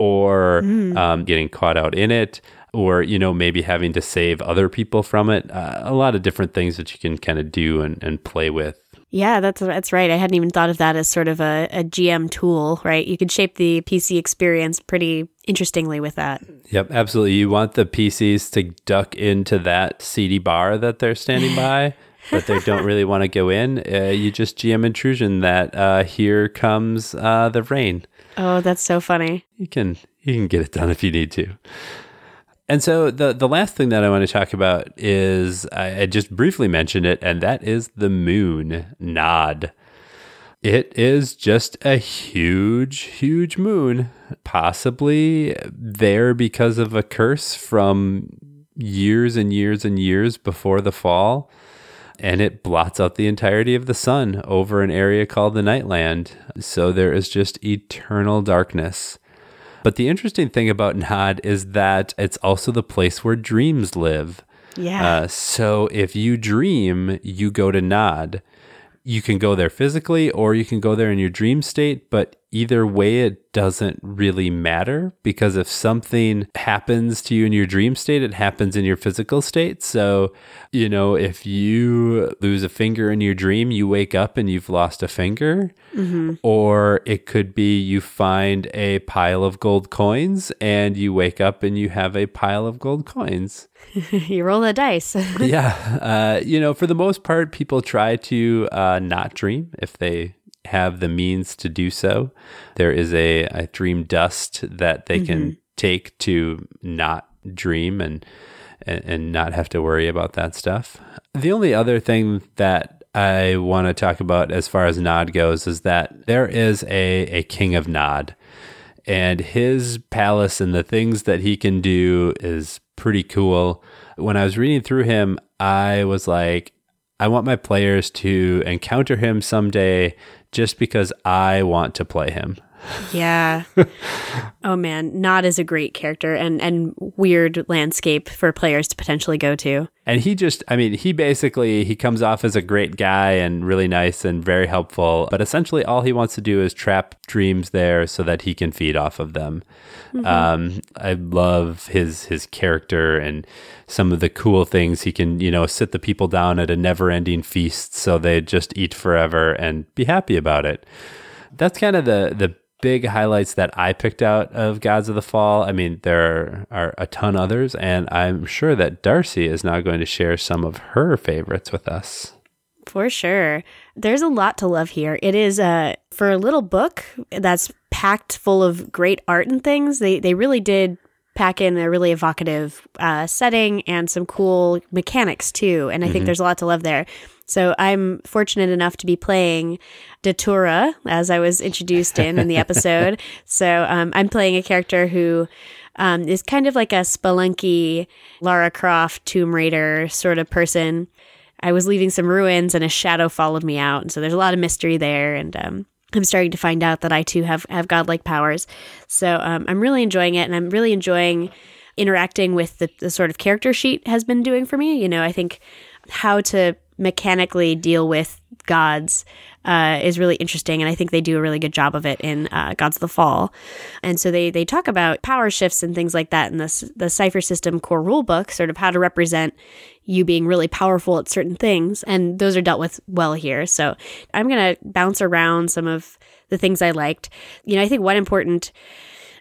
or 0.00 0.62
mm. 0.64 0.96
um, 0.96 1.24
getting 1.24 1.48
caught 1.48 1.76
out 1.76 1.94
in 1.94 2.10
it 2.10 2.40
or 2.72 3.02
you 3.02 3.18
know 3.18 3.34
maybe 3.34 3.62
having 3.62 3.92
to 3.92 4.00
save 4.00 4.40
other 4.40 4.68
people 4.68 5.02
from 5.02 5.28
it. 5.28 5.48
Uh, 5.50 5.80
a 5.82 5.94
lot 5.94 6.14
of 6.14 6.22
different 6.22 6.54
things 6.54 6.76
that 6.78 6.92
you 6.92 6.98
can 6.98 7.18
kind 7.18 7.38
of 7.38 7.52
do 7.52 7.82
and, 7.82 8.02
and 8.02 8.24
play 8.24 8.48
with. 8.48 8.80
Yeah 9.10 9.40
that's 9.40 9.60
that's 9.60 9.92
right. 9.92 10.10
I 10.10 10.16
hadn't 10.16 10.36
even 10.36 10.50
thought 10.50 10.70
of 10.70 10.78
that 10.78 10.96
as 10.96 11.06
sort 11.06 11.28
of 11.28 11.40
a, 11.40 11.68
a 11.70 11.84
gm 11.84 12.30
tool 12.30 12.80
right? 12.82 13.06
You 13.06 13.18
could 13.18 13.30
shape 13.30 13.56
the 13.56 13.82
pc 13.82 14.18
experience 14.18 14.80
pretty 14.80 15.28
interestingly 15.46 16.00
with 16.00 16.14
that. 16.14 16.42
Yep 16.70 16.90
absolutely. 16.90 17.34
You 17.34 17.50
want 17.50 17.74
the 17.74 17.84
pcs 17.84 18.50
to 18.52 18.62
duck 18.86 19.14
into 19.16 19.58
that 19.58 20.00
seedy 20.00 20.38
bar 20.38 20.78
that 20.78 20.98
they're 20.98 21.14
standing 21.14 21.54
by 21.66 21.94
but 22.30 22.46
they 22.46 22.60
don't 22.60 22.84
really 22.84 23.04
want 23.04 23.22
to 23.22 23.28
go 23.28 23.48
in. 23.48 23.82
Uh, 23.92 24.04
you 24.04 24.30
just 24.30 24.56
gm 24.56 24.86
intrusion 24.86 25.40
that 25.40 25.74
uh, 25.74 26.04
here 26.04 26.48
comes 26.48 27.14
uh, 27.16 27.50
the 27.50 27.64
rain 27.64 28.06
Oh, 28.36 28.60
that's 28.60 28.82
so 28.82 29.00
funny. 29.00 29.44
You 29.56 29.66
can 29.66 29.96
you 30.22 30.34
can 30.34 30.46
get 30.46 30.62
it 30.62 30.72
done 30.72 30.90
if 30.90 31.02
you 31.02 31.10
need 31.10 31.30
to. 31.32 31.56
And 32.68 32.82
so 32.82 33.10
the 33.10 33.32
the 33.32 33.48
last 33.48 33.74
thing 33.74 33.88
that 33.88 34.04
I 34.04 34.10
want 34.10 34.26
to 34.26 34.32
talk 34.32 34.52
about 34.52 34.88
is 34.96 35.66
I, 35.72 36.02
I 36.02 36.06
just 36.06 36.34
briefly 36.34 36.68
mentioned 36.68 37.04
it, 37.06 37.18
and 37.22 37.40
that 37.40 37.64
is 37.64 37.88
the 37.96 38.10
moon 38.10 38.94
nod. 38.98 39.72
It 40.62 40.92
is 40.96 41.34
just 41.34 41.82
a 41.86 41.96
huge, 41.96 43.00
huge 43.00 43.56
moon, 43.56 44.10
possibly 44.44 45.56
there 45.72 46.34
because 46.34 46.76
of 46.76 46.94
a 46.94 47.02
curse 47.02 47.54
from 47.54 48.28
years 48.76 49.36
and 49.36 49.52
years 49.52 49.84
and 49.84 49.98
years 49.98 50.36
before 50.36 50.80
the 50.80 50.92
fall 50.92 51.50
and 52.20 52.40
it 52.40 52.62
blots 52.62 53.00
out 53.00 53.14
the 53.16 53.26
entirety 53.26 53.74
of 53.74 53.87
the 53.87 53.94
sun 53.94 54.40
over 54.44 54.83
an 54.83 54.90
area 54.90 55.26
called 55.26 55.54
the 55.54 55.62
Nightland. 55.62 56.33
So 56.62 56.92
there 56.92 57.12
is 57.12 57.28
just 57.28 57.62
eternal 57.64 58.42
darkness. 58.42 59.18
But 59.83 59.96
the 59.96 60.09
interesting 60.09 60.50
thing 60.50 60.68
about 60.68 60.96
Nod 60.96 61.40
is 61.42 61.66
that 61.72 62.14
it's 62.18 62.37
also 62.38 62.70
the 62.70 62.83
place 62.83 63.24
where 63.24 63.37
dreams 63.37 63.96
live. 63.96 64.44
Yeah. 64.76 65.06
Uh, 65.06 65.28
so 65.28 65.88
if 65.90 66.14
you 66.14 66.37
dream, 66.37 67.18
you 67.22 67.50
go 67.50 67.70
to 67.70 67.80
Nod. 67.80 68.42
You 69.02 69.22
can 69.22 69.38
go 69.38 69.54
there 69.54 69.70
physically 69.70 70.30
or 70.30 70.54
you 70.54 70.64
can 70.64 70.80
go 70.80 70.94
there 70.94 71.10
in 71.10 71.18
your 71.18 71.30
dream 71.30 71.62
state, 71.62 72.10
but 72.10 72.36
either 72.52 72.86
way, 72.86 73.20
it 73.22 73.52
doesn't 73.52 73.98
really 74.02 74.50
matter 74.50 75.14
because 75.22 75.56
if 75.56 75.68
something 75.68 76.48
happens 76.54 77.22
to 77.22 77.34
you 77.34 77.46
in 77.46 77.52
your 77.52 77.66
dream 77.66 77.94
state, 77.94 78.22
it 78.22 78.34
happens 78.34 78.76
in 78.76 78.84
your 78.84 78.96
physical 78.96 79.40
state. 79.40 79.82
So, 79.82 80.32
you 80.72 80.88
know, 80.88 81.14
if 81.14 81.46
you 81.46 82.34
lose 82.40 82.62
a 82.62 82.68
finger 82.68 83.10
in 83.10 83.20
your 83.20 83.34
dream, 83.34 83.70
you 83.70 83.88
wake 83.88 84.14
up 84.14 84.36
and 84.36 84.50
you've 84.50 84.68
lost 84.68 85.02
a 85.02 85.08
finger. 85.08 85.72
Mm-hmm. 85.94 86.34
Or 86.42 87.00
it 87.06 87.26
could 87.26 87.54
be 87.54 87.78
you 87.78 88.00
find 88.00 88.68
a 88.74 88.98
pile 89.00 89.44
of 89.44 89.60
gold 89.60 89.90
coins 89.90 90.52
and 90.60 90.96
you 90.96 91.14
wake 91.14 91.40
up 91.40 91.62
and 91.62 91.78
you 91.78 91.88
have 91.88 92.16
a 92.16 92.26
pile 92.26 92.66
of 92.66 92.78
gold 92.78 93.06
coins. 93.06 93.68
you 94.10 94.44
roll 94.44 94.60
the 94.60 94.72
dice. 94.72 95.14
yeah. 95.40 95.98
Uh, 96.00 96.40
you 96.44 96.60
know, 96.60 96.74
for 96.74 96.86
the 96.86 96.94
most 96.94 97.22
part, 97.22 97.52
people 97.52 97.82
try 97.82 98.16
to 98.16 98.68
uh, 98.72 98.98
not 98.98 99.34
dream 99.34 99.72
if 99.78 99.98
they 99.98 100.34
have 100.66 101.00
the 101.00 101.08
means 101.08 101.56
to 101.56 101.68
do 101.68 101.90
so. 101.90 102.30
There 102.76 102.92
is 102.92 103.12
a, 103.14 103.44
a 103.44 103.66
dream 103.68 104.04
dust 104.04 104.64
that 104.68 105.06
they 105.06 105.18
mm-hmm. 105.18 105.26
can 105.26 105.58
take 105.76 106.16
to 106.18 106.68
not 106.82 107.28
dream 107.54 108.00
and, 108.00 108.24
and 108.82 109.02
and 109.04 109.32
not 109.32 109.54
have 109.54 109.68
to 109.70 109.80
worry 109.80 110.08
about 110.08 110.34
that 110.34 110.54
stuff. 110.54 110.98
The 111.32 111.52
only 111.52 111.72
other 111.72 111.98
thing 111.98 112.42
that 112.56 113.02
I 113.14 113.56
want 113.56 113.86
to 113.86 113.94
talk 113.94 114.20
about 114.20 114.52
as 114.52 114.68
far 114.68 114.86
as 114.86 114.98
Nod 114.98 115.32
goes 115.32 115.66
is 115.66 115.80
that 115.80 116.26
there 116.26 116.46
is 116.46 116.84
a, 116.84 117.22
a 117.22 117.42
king 117.44 117.74
of 117.74 117.88
Nod 117.88 118.36
and 119.06 119.40
his 119.40 119.98
palace 120.10 120.60
and 120.60 120.74
the 120.74 120.82
things 120.82 121.24
that 121.24 121.40
he 121.40 121.56
can 121.56 121.80
do 121.80 122.32
is 122.40 122.80
pretty 123.00 123.22
cool. 123.22 123.82
When 124.16 124.36
I 124.36 124.44
was 124.44 124.58
reading 124.58 124.82
through 124.82 125.04
him, 125.04 125.38
I 125.58 126.04
was 126.04 126.28
like, 126.28 126.72
I 127.18 127.28
want 127.28 127.46
my 127.46 127.56
players 127.56 128.10
to 128.10 128.62
encounter 128.66 129.16
him 129.16 129.40
someday 129.40 130.14
just 130.52 130.78
because 130.78 131.10
I 131.24 131.62
want 131.62 131.94
to 131.96 132.04
play 132.04 132.30
him. 132.30 132.58
Yeah. 133.12 133.64
oh 134.64 134.76
man, 134.76 135.20
Nod 135.20 135.44
is 135.44 135.58
a 135.58 135.64
great 135.64 135.94
character 135.94 136.34
and 136.34 136.60
and 136.60 136.94
weird 137.16 137.64
landscape 137.68 138.28
for 138.28 138.52
players 138.52 138.88
to 138.88 138.96
potentially 138.96 139.38
go 139.38 139.56
to. 139.56 139.88
And 140.06 140.20
he 140.20 140.34
just 140.34 140.64
I 140.68 140.76
mean, 140.76 140.94
he 140.94 141.12
basically 141.12 141.84
he 141.84 141.94
comes 141.96 142.22
off 142.22 142.44
as 142.44 142.56
a 142.56 142.62
great 142.62 142.96
guy 142.96 143.32
and 143.32 143.64
really 143.64 143.88
nice 143.88 144.24
and 144.24 144.44
very 144.44 144.66
helpful, 144.66 145.28
but 145.30 145.40
essentially 145.40 145.84
all 145.84 146.02
he 146.02 146.12
wants 146.12 146.34
to 146.36 146.40
do 146.40 146.60
is 146.60 146.74
trap 146.74 147.14
dreams 147.26 147.70
there 147.70 148.06
so 148.06 148.22
that 148.22 148.42
he 148.42 148.54
can 148.54 148.72
feed 148.72 148.96
off 148.96 149.18
of 149.20 149.32
them. 149.32 149.62
Mm-hmm. 150.12 150.26
Um, 150.26 150.80
I 150.96 151.14
love 151.14 151.88
his 151.88 152.24
his 152.24 152.46
character 152.46 153.18
and 153.18 153.46
some 153.86 154.12
of 154.12 154.20
the 154.20 154.28
cool 154.28 154.64
things 154.64 155.02
he 155.02 155.12
can, 155.12 155.40
you 155.40 155.50
know, 155.50 155.66
sit 155.66 155.92
the 155.92 155.98
people 155.98 156.28
down 156.28 156.58
at 156.58 156.70
a 156.70 156.76
never-ending 156.76 157.42
feast 157.42 157.94
so 157.94 158.18
they 158.18 158.40
just 158.40 158.76
eat 158.76 158.94
forever 158.94 159.52
and 159.52 159.92
be 159.94 160.04
happy 160.04 160.36
about 160.36 160.64
it. 160.64 160.86
That's 161.56 161.78
kind 161.78 161.96
of 161.96 162.04
the 162.04 162.32
the 162.36 162.54
big 162.80 163.06
highlights 163.06 163.54
that 163.54 163.70
I 163.78 163.92
picked 163.92 164.22
out 164.22 164.52
of 164.52 164.80
Gods 164.80 165.08
of 165.08 165.14
the 165.14 165.22
Fall. 165.22 165.62
I 165.62 165.72
mean, 165.72 166.00
there 166.02 166.66
are 166.70 166.94
a 166.98 167.06
ton 167.06 167.36
others, 167.36 167.74
and 167.74 168.08
I'm 168.10 168.46
sure 168.46 168.74
that 168.76 169.02
Darcy 169.02 169.46
is 169.46 169.64
now 169.64 169.80
going 169.80 170.00
to 170.00 170.06
share 170.06 170.36
some 170.36 170.64
of 170.64 170.78
her 170.78 171.16
favorites 171.16 171.72
with 171.72 171.88
us. 171.88 172.34
For 172.86 173.08
sure. 173.08 173.62
There's 173.94 174.22
a 174.22 174.28
lot 174.28 174.58
to 174.58 174.66
love 174.66 174.90
here. 174.90 175.18
It 175.22 175.34
is 175.34 175.60
uh, 175.60 175.94
for 176.10 176.30
a 176.30 176.38
little 176.38 176.62
book 176.62 177.04
that's 177.30 177.70
packed 177.90 178.38
full 178.38 178.62
of 178.62 178.90
great 178.90 179.20
art 179.28 179.46
and 179.46 179.62
things. 179.62 179.98
They 179.98 180.18
they 180.18 180.34
really 180.34 180.60
did 180.60 180.98
pack 181.34 181.60
in 181.60 181.76
a 181.78 181.88
really 181.88 182.12
evocative 182.12 182.86
uh, 182.98 183.26
setting 183.26 183.82
and 183.82 184.10
some 184.10 184.26
cool 184.26 184.80
mechanics 184.90 185.52
too. 185.52 185.88
And 185.92 186.02
I 186.02 186.06
mm-hmm. 186.06 186.12
think 186.12 186.24
there's 186.24 186.40
a 186.40 186.42
lot 186.42 186.58
to 186.58 186.66
love 186.66 186.82
there. 186.82 187.06
So 187.50 187.74
I'm 187.78 188.20
fortunate 188.24 188.70
enough 188.70 188.96
to 188.98 189.06
be 189.06 189.16
playing 189.16 189.78
Datura, 190.22 190.94
as 191.06 191.30
I 191.30 191.38
was 191.38 191.60
introduced 191.60 192.18
in 192.18 192.38
in 192.38 192.48
the 192.48 192.56
episode. 192.64 193.20
so 193.44 193.86
um, 193.88 194.12
I'm 194.14 194.28
playing 194.28 194.56
a 194.56 194.62
character 194.62 195.08
who 195.08 195.48
um, 195.96 196.22
is 196.28 196.42
kind 196.42 196.66
of 196.66 196.74
like 196.74 196.92
a 196.92 197.02
spelunky 197.02 198.06
Lara 198.40 198.70
Croft 198.70 199.26
Tomb 199.26 199.54
Raider 199.54 200.08
sort 200.08 200.38
of 200.38 200.48
person. 200.48 201.08
I 201.62 201.72
was 201.72 201.86
leaving 201.86 202.08
some 202.08 202.26
ruins 202.26 202.74
and 202.74 202.84
a 202.84 202.88
shadow 202.88 203.28
followed 203.28 203.64
me 203.64 203.78
out, 203.78 204.02
and 204.02 204.12
so 204.12 204.20
there's 204.20 204.32
a 204.32 204.38
lot 204.38 204.54
of 204.54 204.60
mystery 204.60 204.96
there. 204.96 205.34
And 205.34 205.56
um, 205.56 205.86
I'm 206.14 206.24
starting 206.24 206.52
to 206.52 206.56
find 206.56 206.82
out 206.82 207.00
that 207.00 207.12
I 207.12 207.22
too 207.22 207.42
have 207.42 207.66
have 207.68 207.88
godlike 207.88 208.24
powers. 208.24 208.66
So 209.08 209.38
um, 209.42 209.64
I'm 209.68 209.80
really 209.80 210.02
enjoying 210.02 210.36
it, 210.36 210.44
and 210.44 210.54
I'm 210.54 210.70
really 210.70 210.92
enjoying 210.92 211.50
interacting 211.96 212.54
with 212.54 212.78
the, 212.78 212.88
the 213.00 213.10
sort 213.10 213.28
of 213.28 213.38
character 213.38 213.72
sheet 213.72 214.06
has 214.06 214.24
been 214.24 214.42
doing 214.42 214.64
for 214.64 214.78
me. 214.78 215.02
You 215.02 215.08
know, 215.08 215.22
I 215.22 215.32
think 215.32 215.60
how 216.08 216.40
to 216.40 216.76
mechanically 217.00 217.74
deal 217.74 218.06
with 218.06 218.40
gods 218.66 219.24
uh, 219.64 220.00
is 220.02 220.18
really 220.18 220.36
interesting, 220.36 220.80
and 220.80 220.88
I 220.88 220.94
think 220.94 221.10
they 221.10 221.20
do 221.20 221.36
a 221.36 221.40
really 221.40 221.58
good 221.58 221.72
job 221.72 221.94
of 221.94 222.06
it 222.06 222.20
in 222.20 222.46
uh, 222.48 222.74
Gods 222.76 222.96
of 222.96 223.00
the 223.00 223.08
Fall. 223.08 223.52
And 224.02 224.18
so 224.18 224.30
they 224.30 224.50
they 224.50 224.64
talk 224.64 224.88
about 224.88 225.22
power 225.22 225.50
shifts 225.50 225.82
and 225.82 225.94
things 225.94 226.14
like 226.14 226.30
that 226.30 226.52
in 226.52 226.58
this 226.58 226.84
the 226.96 227.10
Cypher 227.10 227.40
System 227.40 227.80
core 227.80 228.02
rulebook, 228.02 228.50
sort 228.50 228.70
of 228.70 228.76
how 228.76 228.90
to 228.90 228.98
represent 228.98 229.54
you 230.04 230.24
being 230.24 230.46
really 230.46 230.68
powerful 230.68 231.18
at 231.18 231.28
certain 231.28 231.56
things, 231.56 232.02
and 232.04 232.38
those 232.38 232.56
are 232.56 232.62
dealt 232.62 232.80
with 232.80 233.00
well 233.06 233.34
here. 233.34 233.66
So 233.66 233.96
I'm 234.32 234.48
gonna 234.48 234.76
bounce 234.82 235.20
around 235.20 235.70
some 235.70 235.86
of 235.86 236.18
the 236.48 236.58
things 236.58 236.80
I 236.80 236.92
liked. 236.92 237.30
You 237.64 237.76
know, 237.76 237.82
I 237.82 237.88
think 237.88 238.02
one 238.02 238.16
important 238.16 238.72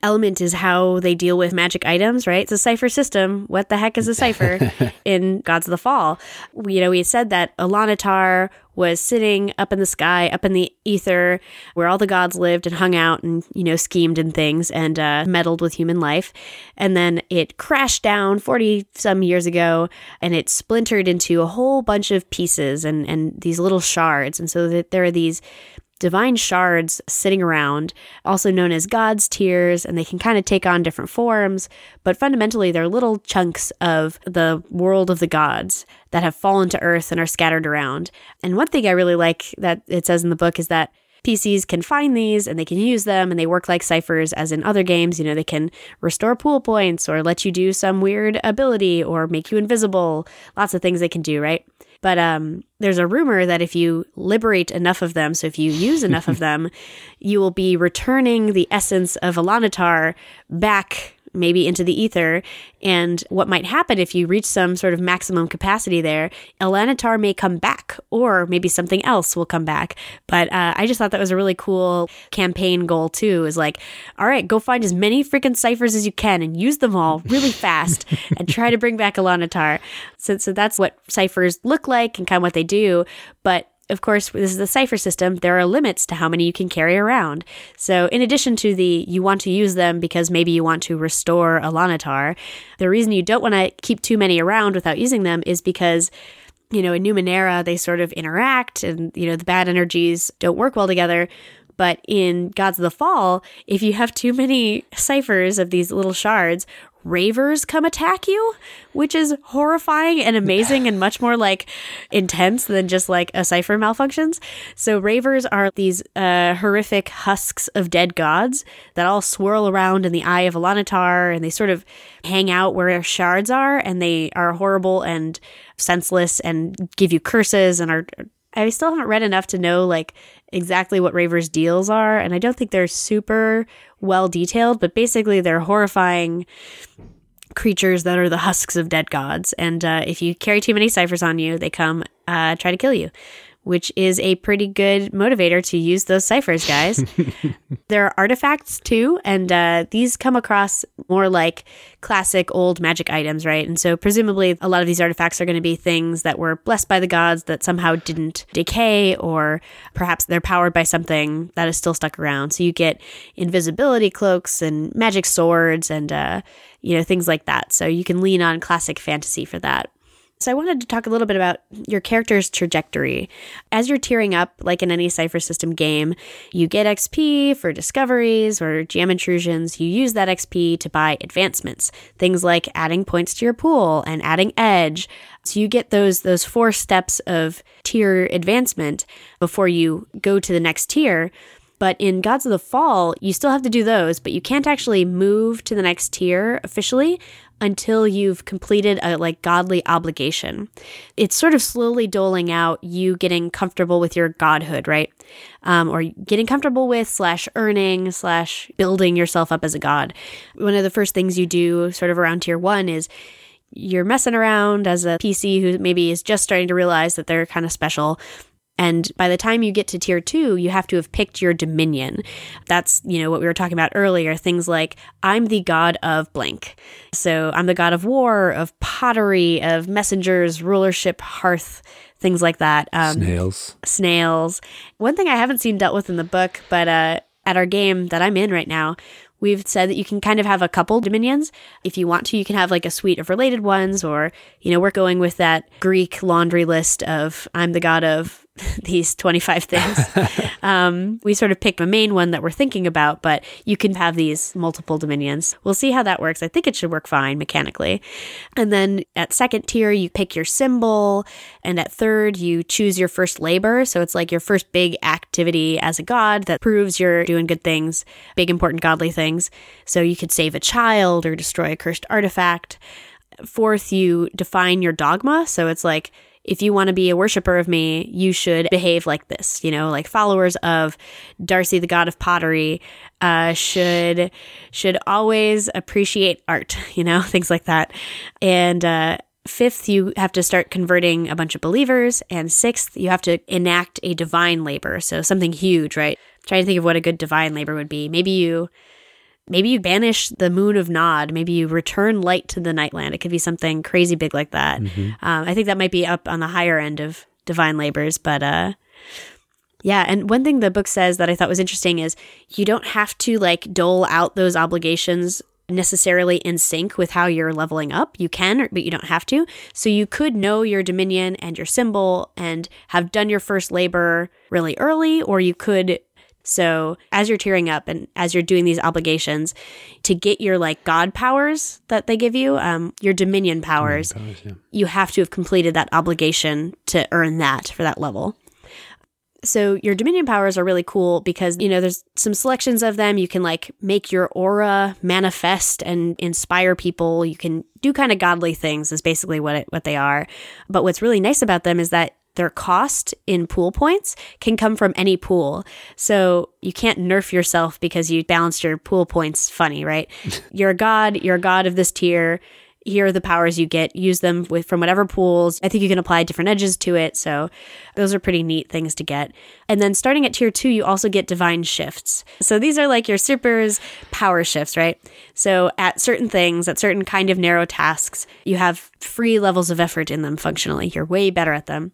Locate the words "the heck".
3.69-3.97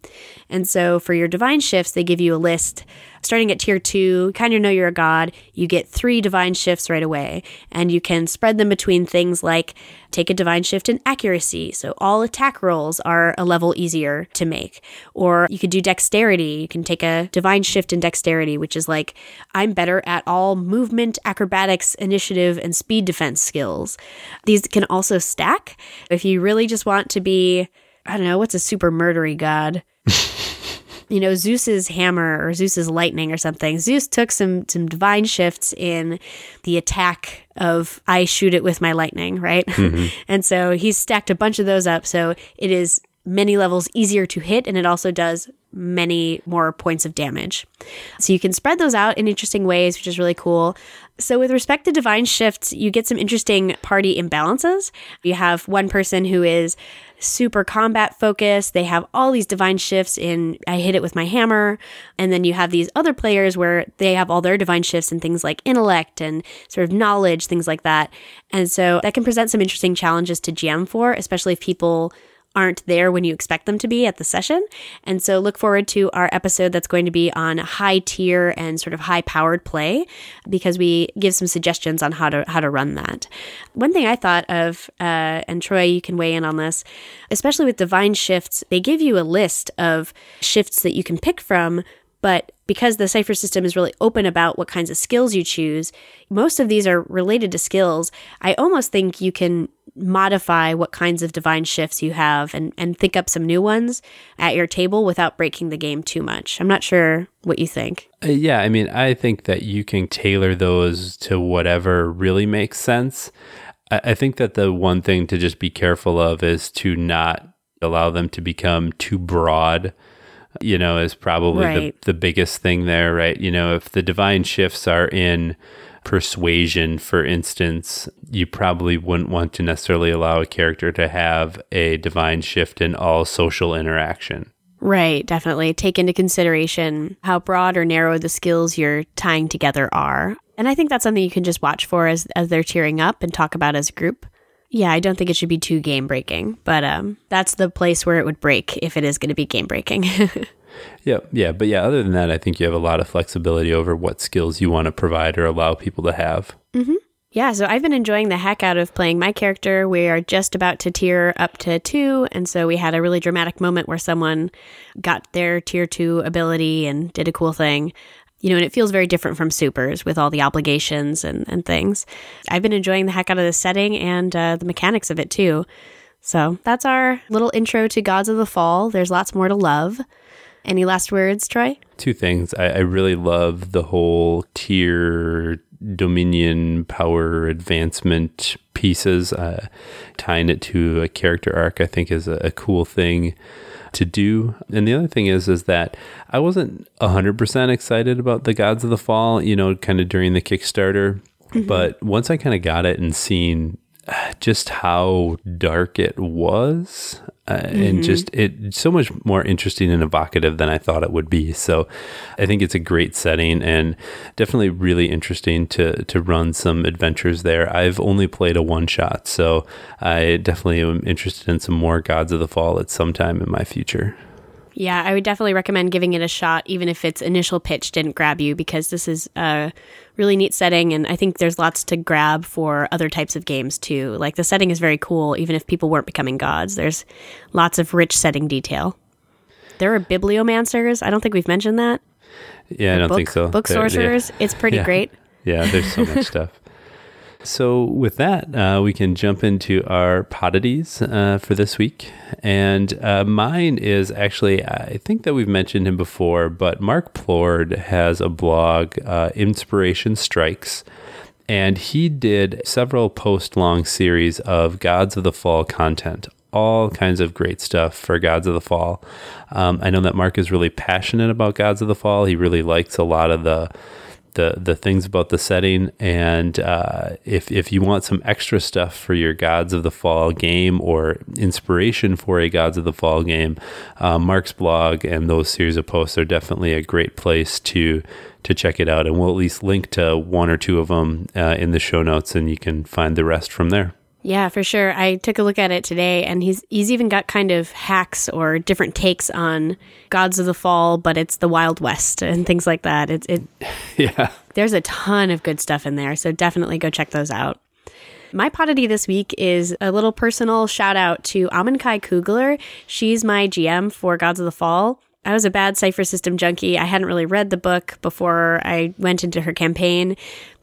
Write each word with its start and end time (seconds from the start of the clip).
And 0.48 0.66
so 0.68 0.98
for 0.98 1.14
your 1.14 1.28
divine 1.28 1.60
shifts 1.60 1.92
they 1.92 2.04
give 2.04 2.20
you 2.20 2.34
a 2.34 2.38
list 2.38 2.84
starting 3.26 3.50
at 3.50 3.58
tier 3.58 3.78
two, 3.78 4.32
kind 4.32 4.54
of 4.54 4.62
know 4.62 4.70
you're 4.70 4.88
a 4.88 4.92
god, 4.92 5.32
you 5.52 5.66
get 5.66 5.88
three 5.88 6.20
divine 6.20 6.54
shifts 6.54 6.88
right 6.88 7.02
away. 7.02 7.42
And 7.70 7.92
you 7.92 8.00
can 8.00 8.26
spread 8.26 8.56
them 8.56 8.68
between 8.68 9.04
things 9.04 9.42
like 9.42 9.74
take 10.10 10.30
a 10.30 10.34
divine 10.34 10.62
shift 10.62 10.88
in 10.88 11.00
accuracy. 11.04 11.72
So 11.72 11.92
all 11.98 12.22
attack 12.22 12.62
rolls 12.62 13.00
are 13.00 13.34
a 13.36 13.44
level 13.44 13.74
easier 13.76 14.26
to 14.34 14.46
make. 14.46 14.82
Or 15.12 15.46
you 15.50 15.58
could 15.58 15.70
do 15.70 15.82
dexterity. 15.82 16.58
You 16.62 16.68
can 16.68 16.84
take 16.84 17.02
a 17.02 17.28
divine 17.32 17.62
shift 17.62 17.92
in 17.92 18.00
dexterity, 18.00 18.56
which 18.56 18.76
is 18.76 18.88
like, 18.88 19.14
I'm 19.54 19.72
better 19.72 20.02
at 20.06 20.22
all 20.26 20.56
movement, 20.56 21.18
acrobatics, 21.24 21.94
initiative, 21.96 22.58
and 22.58 22.74
speed 22.74 23.04
defense 23.04 23.42
skills. 23.42 23.98
These 24.44 24.62
can 24.62 24.84
also 24.84 25.18
stack. 25.18 25.78
If 26.10 26.24
you 26.24 26.40
really 26.40 26.66
just 26.66 26.86
want 26.86 27.10
to 27.10 27.20
be, 27.20 27.68
I 28.06 28.16
don't 28.16 28.26
know, 28.26 28.38
what's 28.38 28.54
a 28.54 28.60
super 28.60 28.92
murdery 28.92 29.36
god? 29.36 29.82
You 31.08 31.20
know, 31.20 31.34
Zeus's 31.34 31.88
hammer 31.88 32.44
or 32.44 32.52
Zeus's 32.52 32.90
lightning 32.90 33.32
or 33.32 33.36
something. 33.36 33.78
Zeus 33.78 34.08
took 34.08 34.32
some 34.32 34.68
some 34.68 34.86
divine 34.86 35.24
shifts 35.24 35.72
in 35.74 36.18
the 36.64 36.76
attack 36.76 37.46
of 37.56 38.00
I 38.06 38.24
shoot 38.24 38.54
it 38.54 38.64
with 38.64 38.80
my 38.80 38.92
lightning, 38.92 39.40
right? 39.40 39.66
Mm-hmm. 39.66 40.06
and 40.28 40.44
so 40.44 40.72
he's 40.72 40.96
stacked 40.96 41.30
a 41.30 41.34
bunch 41.34 41.58
of 41.58 41.66
those 41.66 41.86
up. 41.86 42.06
So 42.06 42.34
it 42.56 42.70
is 42.70 43.00
many 43.24 43.56
levels 43.56 43.88
easier 43.94 44.26
to 44.26 44.40
hit 44.40 44.66
and 44.66 44.76
it 44.76 44.86
also 44.86 45.10
does 45.10 45.48
many 45.72 46.40
more 46.46 46.72
points 46.72 47.04
of 47.04 47.14
damage. 47.14 47.66
So 48.18 48.32
you 48.32 48.40
can 48.40 48.52
spread 48.52 48.78
those 48.78 48.94
out 48.94 49.18
in 49.18 49.28
interesting 49.28 49.64
ways, 49.64 49.96
which 49.96 50.06
is 50.06 50.18
really 50.18 50.34
cool. 50.34 50.76
So, 51.18 51.38
with 51.38 51.50
respect 51.50 51.86
to 51.86 51.92
divine 51.92 52.26
shifts, 52.26 52.72
you 52.72 52.90
get 52.90 53.06
some 53.06 53.16
interesting 53.16 53.74
party 53.80 54.20
imbalances. 54.20 54.90
You 55.22 55.32
have 55.34 55.66
one 55.66 55.88
person 55.88 56.26
who 56.26 56.42
is 56.42 56.76
super 57.18 57.64
combat 57.64 58.18
focused. 58.18 58.74
They 58.74 58.84
have 58.84 59.06
all 59.14 59.32
these 59.32 59.46
divine 59.46 59.78
shifts 59.78 60.18
in 60.18 60.58
I 60.66 60.78
hit 60.78 60.94
it 60.94 61.02
with 61.02 61.14
my 61.14 61.24
hammer. 61.24 61.78
And 62.18 62.32
then 62.32 62.44
you 62.44 62.52
have 62.52 62.70
these 62.70 62.90
other 62.94 63.12
players 63.12 63.56
where 63.56 63.86
they 63.98 64.14
have 64.14 64.30
all 64.30 64.40
their 64.40 64.58
divine 64.58 64.82
shifts 64.82 65.12
in 65.12 65.20
things 65.20 65.42
like 65.42 65.62
intellect 65.64 66.20
and 66.20 66.42
sort 66.68 66.84
of 66.84 66.92
knowledge, 66.92 67.46
things 67.46 67.66
like 67.66 67.82
that. 67.82 68.12
And 68.50 68.70
so 68.70 69.00
that 69.02 69.14
can 69.14 69.24
present 69.24 69.50
some 69.50 69.60
interesting 69.60 69.94
challenges 69.94 70.40
to 70.40 70.52
GM 70.52 70.88
for, 70.88 71.12
especially 71.12 71.52
if 71.52 71.60
people 71.60 72.12
aren't 72.56 72.84
there 72.86 73.12
when 73.12 73.22
you 73.22 73.32
expect 73.32 73.66
them 73.66 73.78
to 73.78 73.86
be 73.86 74.06
at 74.06 74.16
the 74.16 74.24
session. 74.24 74.66
And 75.04 75.22
so 75.22 75.38
look 75.38 75.58
forward 75.58 75.86
to 75.88 76.10
our 76.12 76.28
episode 76.32 76.72
that's 76.72 76.86
going 76.86 77.04
to 77.04 77.10
be 77.10 77.30
on 77.34 77.58
high 77.58 78.00
tier 78.00 78.54
and 78.56 78.80
sort 78.80 78.94
of 78.94 79.00
high 79.00 79.22
powered 79.22 79.64
play 79.64 80.06
because 80.48 80.78
we 80.78 81.08
give 81.18 81.34
some 81.34 81.46
suggestions 81.46 82.02
on 82.02 82.12
how 82.12 82.30
to 82.30 82.44
how 82.48 82.60
to 82.60 82.70
run 82.70 82.94
that. 82.94 83.28
One 83.74 83.92
thing 83.92 84.06
I 84.06 84.16
thought 84.16 84.46
of, 84.48 84.90
uh, 84.98 85.44
and 85.46 85.60
Troy, 85.60 85.82
you 85.82 86.00
can 86.00 86.16
weigh 86.16 86.34
in 86.34 86.44
on 86.44 86.56
this, 86.56 86.82
especially 87.30 87.66
with 87.66 87.76
divine 87.76 88.14
shifts, 88.14 88.64
they 88.70 88.80
give 88.80 89.00
you 89.00 89.18
a 89.18 89.20
list 89.20 89.70
of 89.78 90.14
shifts 90.40 90.82
that 90.82 90.96
you 90.96 91.04
can 91.04 91.18
pick 91.18 91.40
from 91.40 91.82
But 92.22 92.52
because 92.66 92.96
the 92.96 93.08
cipher 93.08 93.34
system 93.34 93.64
is 93.64 93.76
really 93.76 93.94
open 94.00 94.26
about 94.26 94.58
what 94.58 94.68
kinds 94.68 94.90
of 94.90 94.96
skills 94.96 95.34
you 95.34 95.44
choose, 95.44 95.92
most 96.30 96.58
of 96.58 96.68
these 96.68 96.86
are 96.86 97.02
related 97.02 97.52
to 97.52 97.58
skills. 97.58 98.10
I 98.40 98.54
almost 98.54 98.90
think 98.90 99.20
you 99.20 99.32
can 99.32 99.68
modify 99.94 100.74
what 100.74 100.92
kinds 100.92 101.22
of 101.22 101.32
divine 101.32 101.64
shifts 101.64 102.02
you 102.02 102.12
have 102.12 102.54
and, 102.54 102.72
and 102.76 102.98
think 102.98 103.16
up 103.16 103.30
some 103.30 103.44
new 103.44 103.62
ones 103.62 104.02
at 104.38 104.54
your 104.54 104.66
table 104.66 105.04
without 105.04 105.36
breaking 105.36 105.70
the 105.70 105.76
game 105.76 106.02
too 106.02 106.22
much. 106.22 106.60
I'm 106.60 106.68
not 106.68 106.82
sure 106.82 107.28
what 107.44 107.58
you 107.58 107.66
think. 107.66 108.08
Uh, 108.22 108.28
yeah, 108.28 108.60
I 108.60 108.68
mean, 108.68 108.88
I 108.88 109.14
think 109.14 109.44
that 109.44 109.62
you 109.62 109.84
can 109.84 110.06
tailor 110.08 110.54
those 110.54 111.16
to 111.18 111.40
whatever 111.40 112.10
really 112.10 112.46
makes 112.46 112.78
sense. 112.78 113.32
I, 113.90 114.00
I 114.04 114.14
think 114.14 114.36
that 114.36 114.54
the 114.54 114.72
one 114.72 115.00
thing 115.00 115.26
to 115.28 115.38
just 115.38 115.58
be 115.58 115.70
careful 115.70 116.20
of 116.20 116.42
is 116.42 116.70
to 116.72 116.94
not 116.96 117.48
allow 117.80 118.10
them 118.10 118.28
to 118.30 118.40
become 118.40 118.92
too 118.92 119.18
broad 119.18 119.92
you 120.60 120.78
know, 120.78 120.98
is 120.98 121.14
probably 121.14 121.64
right. 121.64 122.00
the, 122.02 122.12
the 122.12 122.14
biggest 122.14 122.62
thing 122.62 122.86
there, 122.86 123.14
right? 123.14 123.38
You 123.40 123.50
know, 123.50 123.74
if 123.74 123.90
the 123.90 124.02
divine 124.02 124.44
shifts 124.44 124.86
are 124.86 125.08
in 125.08 125.56
persuasion, 126.04 126.98
for 126.98 127.24
instance, 127.24 128.08
you 128.30 128.46
probably 128.46 128.96
wouldn't 128.96 129.28
want 129.28 129.52
to 129.54 129.62
necessarily 129.62 130.10
allow 130.10 130.40
a 130.40 130.46
character 130.46 130.92
to 130.92 131.08
have 131.08 131.60
a 131.72 131.96
divine 131.96 132.42
shift 132.42 132.80
in 132.80 132.94
all 132.94 133.24
social 133.24 133.74
interaction. 133.74 134.52
Right, 134.80 135.26
definitely. 135.26 135.74
Take 135.74 135.98
into 135.98 136.12
consideration 136.12 137.16
how 137.24 137.40
broad 137.40 137.76
or 137.76 137.84
narrow 137.84 138.18
the 138.18 138.28
skills 138.28 138.78
you're 138.78 139.04
tying 139.16 139.48
together 139.48 139.88
are. 139.92 140.36
And 140.58 140.68
I 140.68 140.74
think 140.74 140.90
that's 140.90 141.02
something 141.02 141.22
you 141.22 141.30
can 141.30 141.44
just 141.44 141.62
watch 141.62 141.86
for 141.86 142.06
as, 142.06 142.26
as 142.36 142.48
they're 142.48 142.62
cheering 142.62 143.00
up 143.00 143.22
and 143.22 143.32
talk 143.32 143.54
about 143.54 143.74
as 143.74 143.88
a 143.88 143.92
group. 143.92 144.26
Yeah, 144.70 144.90
I 144.90 145.00
don't 145.00 145.16
think 145.16 145.30
it 145.30 145.36
should 145.36 145.48
be 145.48 145.58
too 145.58 145.80
game 145.80 146.06
breaking, 146.06 146.58
but 146.64 146.84
um, 146.84 147.16
that's 147.28 147.54
the 147.54 147.70
place 147.70 148.04
where 148.04 148.18
it 148.18 148.24
would 148.24 148.40
break 148.40 148.76
if 148.78 148.96
it 148.96 149.04
is 149.04 149.18
going 149.18 149.28
to 149.28 149.34
be 149.34 149.46
game 149.46 149.66
breaking. 149.66 150.04
Yeah, 151.04 151.18
yeah, 151.32 151.52
but 151.52 151.68
yeah, 151.68 151.82
other 151.82 152.02
than 152.02 152.12
that, 152.12 152.30
I 152.30 152.38
think 152.38 152.60
you 152.60 152.66
have 152.66 152.74
a 152.74 152.78
lot 152.78 153.00
of 153.00 153.08
flexibility 153.08 153.72
over 153.72 153.94
what 153.94 154.20
skills 154.20 154.60
you 154.60 154.70
want 154.70 154.86
to 154.86 154.92
provide 154.92 155.38
or 155.38 155.46
allow 155.46 155.74
people 155.74 156.04
to 156.04 156.12
have. 156.12 156.54
Mm-hmm. 156.74 156.96
Yeah, 157.32 157.52
so 157.52 157.66
I've 157.66 157.82
been 157.82 157.92
enjoying 157.92 158.28
the 158.28 158.38
heck 158.38 158.62
out 158.62 158.78
of 158.78 158.94
playing 158.94 159.18
my 159.18 159.30
character. 159.30 159.88
We 159.88 160.08
are 160.08 160.20
just 160.20 160.54
about 160.54 160.78
to 160.80 160.90
tier 160.90 161.34
up 161.36 161.58
to 161.58 161.78
two, 161.78 162.26
and 162.32 162.48
so 162.48 162.66
we 162.66 162.76
had 162.76 162.94
a 162.94 163.02
really 163.02 163.20
dramatic 163.20 163.60
moment 163.60 163.88
where 163.88 163.98
someone 163.98 164.50
got 165.00 165.30
their 165.32 165.60
tier 165.60 165.86
two 165.86 166.20
ability 166.20 166.86
and 166.86 167.12
did 167.12 167.28
a 167.28 167.32
cool 167.32 167.52
thing. 167.52 167.92
You 168.40 168.50
know, 168.50 168.56
and 168.56 168.64
it 168.64 168.72
feels 168.72 168.90
very 168.90 169.06
different 169.06 169.36
from 169.36 169.50
supers 169.50 170.04
with 170.04 170.18
all 170.18 170.30
the 170.30 170.42
obligations 170.42 171.24
and, 171.24 171.44
and 171.48 171.64
things. 171.64 172.04
I've 172.50 172.62
been 172.62 172.72
enjoying 172.72 173.06
the 173.06 173.12
heck 173.12 173.30
out 173.30 173.38
of 173.38 173.44
the 173.44 173.52
setting 173.52 173.96
and 173.96 174.36
uh, 174.36 174.56
the 174.56 174.66
mechanics 174.66 175.10
of 175.10 175.18
it 175.18 175.30
too. 175.30 175.64
So 176.20 176.58
that's 176.64 176.84
our 176.84 177.22
little 177.28 177.50
intro 177.54 177.88
to 177.88 178.02
Gods 178.02 178.28
of 178.28 178.36
the 178.36 178.46
Fall. 178.46 178.90
There's 178.90 179.10
lots 179.10 179.34
more 179.34 179.48
to 179.48 179.54
love. 179.54 180.00
Any 180.64 180.84
last 180.84 181.12
words, 181.12 181.46
Troy? 181.46 181.78
Two 181.96 182.12
things. 182.12 182.52
I, 182.54 182.66
I 182.66 182.78
really 182.78 183.14
love 183.14 183.70
the 183.72 183.84
whole 183.84 184.44
tier 184.52 185.62
dominion 185.94 186.84
power 186.86 187.46
advancement 187.46 188.56
pieces. 188.74 189.32
Uh, 189.32 189.68
tying 190.16 190.48
it 190.48 190.60
to 190.62 191.00
a 191.00 191.08
character 191.08 191.54
arc, 191.54 191.80
I 191.80 191.86
think, 191.86 192.10
is 192.10 192.26
a, 192.26 192.34
a 192.38 192.50
cool 192.50 192.84
thing 192.84 193.34
to 193.92 194.04
do. 194.04 194.54
And 194.72 194.86
the 194.86 194.94
other 194.94 195.08
thing 195.08 195.26
is, 195.26 195.48
is 195.48 195.64
that 195.64 195.96
I 196.30 196.38
wasn't 196.38 196.88
hundred 197.00 197.38
percent 197.38 197.70
excited 197.70 198.18
about 198.18 198.44
the 198.44 198.54
Gods 198.54 198.84
of 198.84 198.90
the 198.90 198.98
Fall. 198.98 199.42
You 199.42 199.56
know, 199.56 199.74
kind 199.76 200.00
of 200.00 200.08
during 200.08 200.32
the 200.32 200.42
Kickstarter. 200.42 201.20
Mm-hmm. 201.50 201.66
But 201.66 202.02
once 202.02 202.30
I 202.30 202.36
kind 202.36 202.54
of 202.54 202.62
got 202.62 202.86
it 202.86 202.98
and 202.98 203.14
seen 203.14 203.78
just 204.40 204.68
how 204.68 205.36
dark 205.58 205.98
it 205.98 206.18
was 206.18 207.20
uh, 207.48 207.56
mm-hmm. 207.56 207.82
and 207.82 208.02
just 208.02 208.30
it 208.32 208.74
so 208.74 208.90
much 208.90 209.10
more 209.24 209.42
interesting 209.42 209.90
and 209.90 210.02
evocative 210.02 210.58
than 210.58 210.68
I 210.68 210.78
thought 210.78 211.02
it 211.02 211.12
would 211.12 211.30
be. 211.30 211.52
So 211.52 211.88
I 212.38 212.46
think 212.46 212.62
it's 212.62 212.74
a 212.74 212.80
great 212.80 213.14
setting 213.14 213.62
and 213.62 213.96
definitely 214.36 214.70
really 214.70 215.06
interesting 215.06 215.66
to 215.68 216.04
to 216.04 216.20
run 216.20 216.52
some 216.52 216.84
adventures 216.84 217.42
there. 217.42 217.74
I've 217.74 218.00
only 218.00 218.26
played 218.26 218.56
a 218.56 218.62
one 218.62 218.86
shot, 218.86 219.26
so 219.26 219.66
I 220.00 220.38
definitely 220.38 220.82
am 220.82 221.02
interested 221.06 221.48
in 221.48 221.60
some 221.60 221.74
more 221.74 222.00
Gods 222.00 222.32
of 222.32 222.40
the 222.40 222.48
Fall 222.48 222.78
at 222.78 222.90
some 222.90 223.12
time 223.12 223.40
in 223.40 223.50
my 223.50 223.64
future. 223.64 224.16
Yeah, 224.78 225.02
I 225.02 225.14
would 225.14 225.24
definitely 225.24 225.54
recommend 225.54 225.90
giving 225.90 226.12
it 226.12 226.20
a 226.20 226.28
shot, 226.28 226.62
even 226.66 226.90
if 226.90 227.02
its 227.02 227.22
initial 227.22 227.58
pitch 227.60 227.92
didn't 227.92 228.14
grab 228.14 228.42
you, 228.42 228.54
because 228.54 228.90
this 228.90 229.08
is 229.08 229.28
a 229.34 229.72
really 230.18 230.36
neat 230.36 230.52
setting. 230.52 230.92
And 230.92 231.06
I 231.06 231.16
think 231.16 231.38
there's 231.38 231.58
lots 231.58 231.82
to 231.84 231.96
grab 231.96 232.44
for 232.44 232.86
other 232.92 233.08
types 233.08 233.36
of 233.36 233.46
games 233.46 233.78
too. 233.78 234.16
Like 234.18 234.36
the 234.36 234.44
setting 234.44 234.70
is 234.70 234.78
very 234.78 234.98
cool, 234.98 235.34
even 235.38 235.56
if 235.56 235.66
people 235.66 235.88
weren't 235.88 236.04
becoming 236.04 236.36
gods. 236.36 236.74
There's 236.74 237.06
lots 237.54 237.78
of 237.78 237.94
rich 237.94 238.14
setting 238.14 238.48
detail. 238.48 238.98
There 239.78 239.94
are 239.94 240.00
bibliomancers. 240.00 241.02
I 241.02 241.08
don't 241.08 241.22
think 241.22 241.32
we've 241.32 241.48
mentioned 241.48 241.78
that. 241.78 242.02
Yeah, 242.68 242.96
I 242.96 242.98
don't 242.98 243.08
book, 243.08 243.16
think 243.16 243.30
so. 243.30 243.48
Book 243.48 243.68
sorcerers. 243.68 244.28
Yeah. 244.28 244.36
It's 244.40 244.54
pretty 244.54 244.76
yeah. 244.78 244.84
great. 244.84 245.10
Yeah, 245.44 245.64
there's 245.70 245.90
so 245.90 246.04
much 246.04 246.26
stuff. 246.26 246.60
So, 247.46 247.84
with 247.84 248.16
that, 248.16 248.54
uh, 248.54 248.80
we 248.82 248.92
can 248.92 249.14
jump 249.14 249.44
into 249.44 249.84
our 249.86 250.24
poddities 250.24 251.00
uh, 251.00 251.38
for 251.38 251.54
this 251.54 251.78
week. 251.78 252.12
And 252.42 253.02
uh, 253.02 253.24
mine 253.24 253.78
is 253.78 254.10
actually, 254.10 254.64
I 254.64 254.98
think 255.04 255.22
that 255.22 255.34
we've 255.34 255.48
mentioned 255.48 255.86
him 255.86 255.96
before, 255.96 256.48
but 256.48 256.80
Mark 256.80 257.14
Plord 257.14 257.72
has 257.72 258.20
a 258.20 258.28
blog, 258.28 258.98
uh, 259.04 259.30
Inspiration 259.34 260.16
Strikes. 260.16 260.82
And 261.48 261.78
he 261.78 262.08
did 262.08 262.60
several 262.64 263.08
post 263.08 263.56
long 263.56 263.84
series 263.84 264.40
of 264.40 264.80
Gods 264.80 265.16
of 265.16 265.22
the 265.22 265.32
Fall 265.32 265.64
content 265.64 266.28
all 266.52 266.88
kinds 266.88 267.20
of 267.20 267.34
great 267.34 267.60
stuff 267.60 267.94
for 267.94 268.18
Gods 268.18 268.46
of 268.46 268.54
the 268.54 268.62
Fall. 268.62 269.02
Um, 269.50 269.78
I 269.82 269.90
know 269.90 270.00
that 270.00 270.14
Mark 270.14 270.38
is 270.38 270.50
really 270.50 270.70
passionate 270.70 271.28
about 271.28 271.54
Gods 271.54 271.82
of 271.82 271.88
the 271.88 271.94
Fall. 271.94 272.24
He 272.24 272.34
really 272.34 272.62
likes 272.62 272.96
a 272.96 273.04
lot 273.04 273.30
of 273.30 273.44
the 273.44 273.70
the 274.36 274.54
the 274.56 274.76
things 274.76 275.04
about 275.04 275.28
the 275.28 275.38
setting. 275.38 275.90
And 275.98 276.58
uh, 276.60 277.16
if 277.24 277.50
if 277.50 277.72
you 277.72 277.82
want 277.82 278.04
some 278.04 278.22
extra 278.24 278.60
stuff 278.60 278.96
for 278.96 279.12
your 279.12 279.34
Gods 279.34 279.72
of 279.72 279.82
the 279.82 279.90
Fall 279.90 280.30
game 280.30 280.80
or 280.80 281.16
inspiration 281.36 282.16
for 282.16 282.40
a 282.40 282.48
Gods 282.48 282.78
of 282.78 282.84
the 282.84 282.92
Fall 282.92 283.24
game, 283.24 283.56
uh, 283.98 284.18
Mark's 284.18 284.52
blog 284.52 285.04
and 285.04 285.28
those 285.28 285.50
series 285.50 285.76
of 285.76 285.86
posts 285.86 286.16
are 286.16 286.24
definitely 286.24 286.72
a 286.72 286.82
great 286.82 287.16
place 287.16 287.58
to 287.60 288.02
to 288.44 288.54
check 288.54 288.78
it 288.78 288.88
out. 288.88 289.06
And 289.06 289.18
we'll 289.18 289.30
at 289.30 289.36
least 289.36 289.62
link 289.62 289.90
to 289.90 290.16
one 290.16 290.48
or 290.48 290.56
two 290.56 290.78
of 290.78 290.88
them 290.88 291.26
uh, 291.34 291.56
in 291.58 291.72
the 291.72 291.80
show 291.80 292.02
notes, 292.02 292.34
and 292.36 292.48
you 292.48 292.56
can 292.56 292.84
find 292.84 293.16
the 293.16 293.24
rest 293.24 293.50
from 293.50 293.70
there. 293.70 293.94
Yeah, 294.26 294.48
for 294.48 294.64
sure. 294.64 294.92
I 294.92 295.14
took 295.14 295.38
a 295.38 295.44
look 295.44 295.56
at 295.56 295.70
it 295.70 295.84
today 295.84 296.24
and 296.24 296.42
he's 296.42 296.64
he's 296.68 296.90
even 296.90 297.08
got 297.08 297.28
kind 297.28 297.52
of 297.52 297.70
hacks 297.70 298.28
or 298.28 298.58
different 298.58 298.96
takes 298.96 299.30
on 299.30 299.76
Gods 300.10 300.40
of 300.40 300.46
the 300.46 300.52
Fall, 300.52 300.98
but 300.98 301.16
it's 301.16 301.36
the 301.36 301.46
Wild 301.46 301.78
West 301.78 302.22
and 302.22 302.44
things 302.44 302.66
like 302.66 302.82
that. 302.82 303.08
It's 303.08 303.24
it 303.28 303.42
Yeah. 303.96 304.32
There's 304.54 304.72
a 304.72 304.80
ton 304.80 305.30
of 305.30 305.44
good 305.44 305.60
stuff 305.60 305.86
in 305.86 305.94
there, 305.94 306.16
so 306.16 306.32
definitely 306.32 306.76
go 306.76 306.90
check 306.90 307.10
those 307.10 307.30
out. 307.30 307.60
My 308.32 308.48
poddity 308.48 308.88
this 308.88 309.06
week 309.06 309.32
is 309.38 309.76
a 309.80 309.92
little 309.92 310.10
personal 310.10 310.66
shout 310.66 310.96
out 310.96 311.22
to 311.26 311.46
Amankai 311.50 312.02
Kugler. 312.02 312.58
She's 312.88 313.22
my 313.22 313.46
GM 313.46 313.92
for 313.92 314.16
Gods 314.16 314.40
of 314.40 314.44
the 314.44 314.50
Fall. 314.50 315.00
I 315.24 315.34
was 315.34 315.44
a 315.44 315.50
bad 315.50 315.76
Cypher 315.76 316.02
System 316.02 316.36
junkie. 316.36 316.76
I 316.76 316.84
hadn't 316.84 317.06
really 317.06 317.26
read 317.26 317.50
the 317.50 317.56
book 317.56 317.96
before 318.02 318.60
I 318.64 318.92
went 318.98 319.22
into 319.22 319.42
her 319.42 319.52
campaign, 319.52 320.16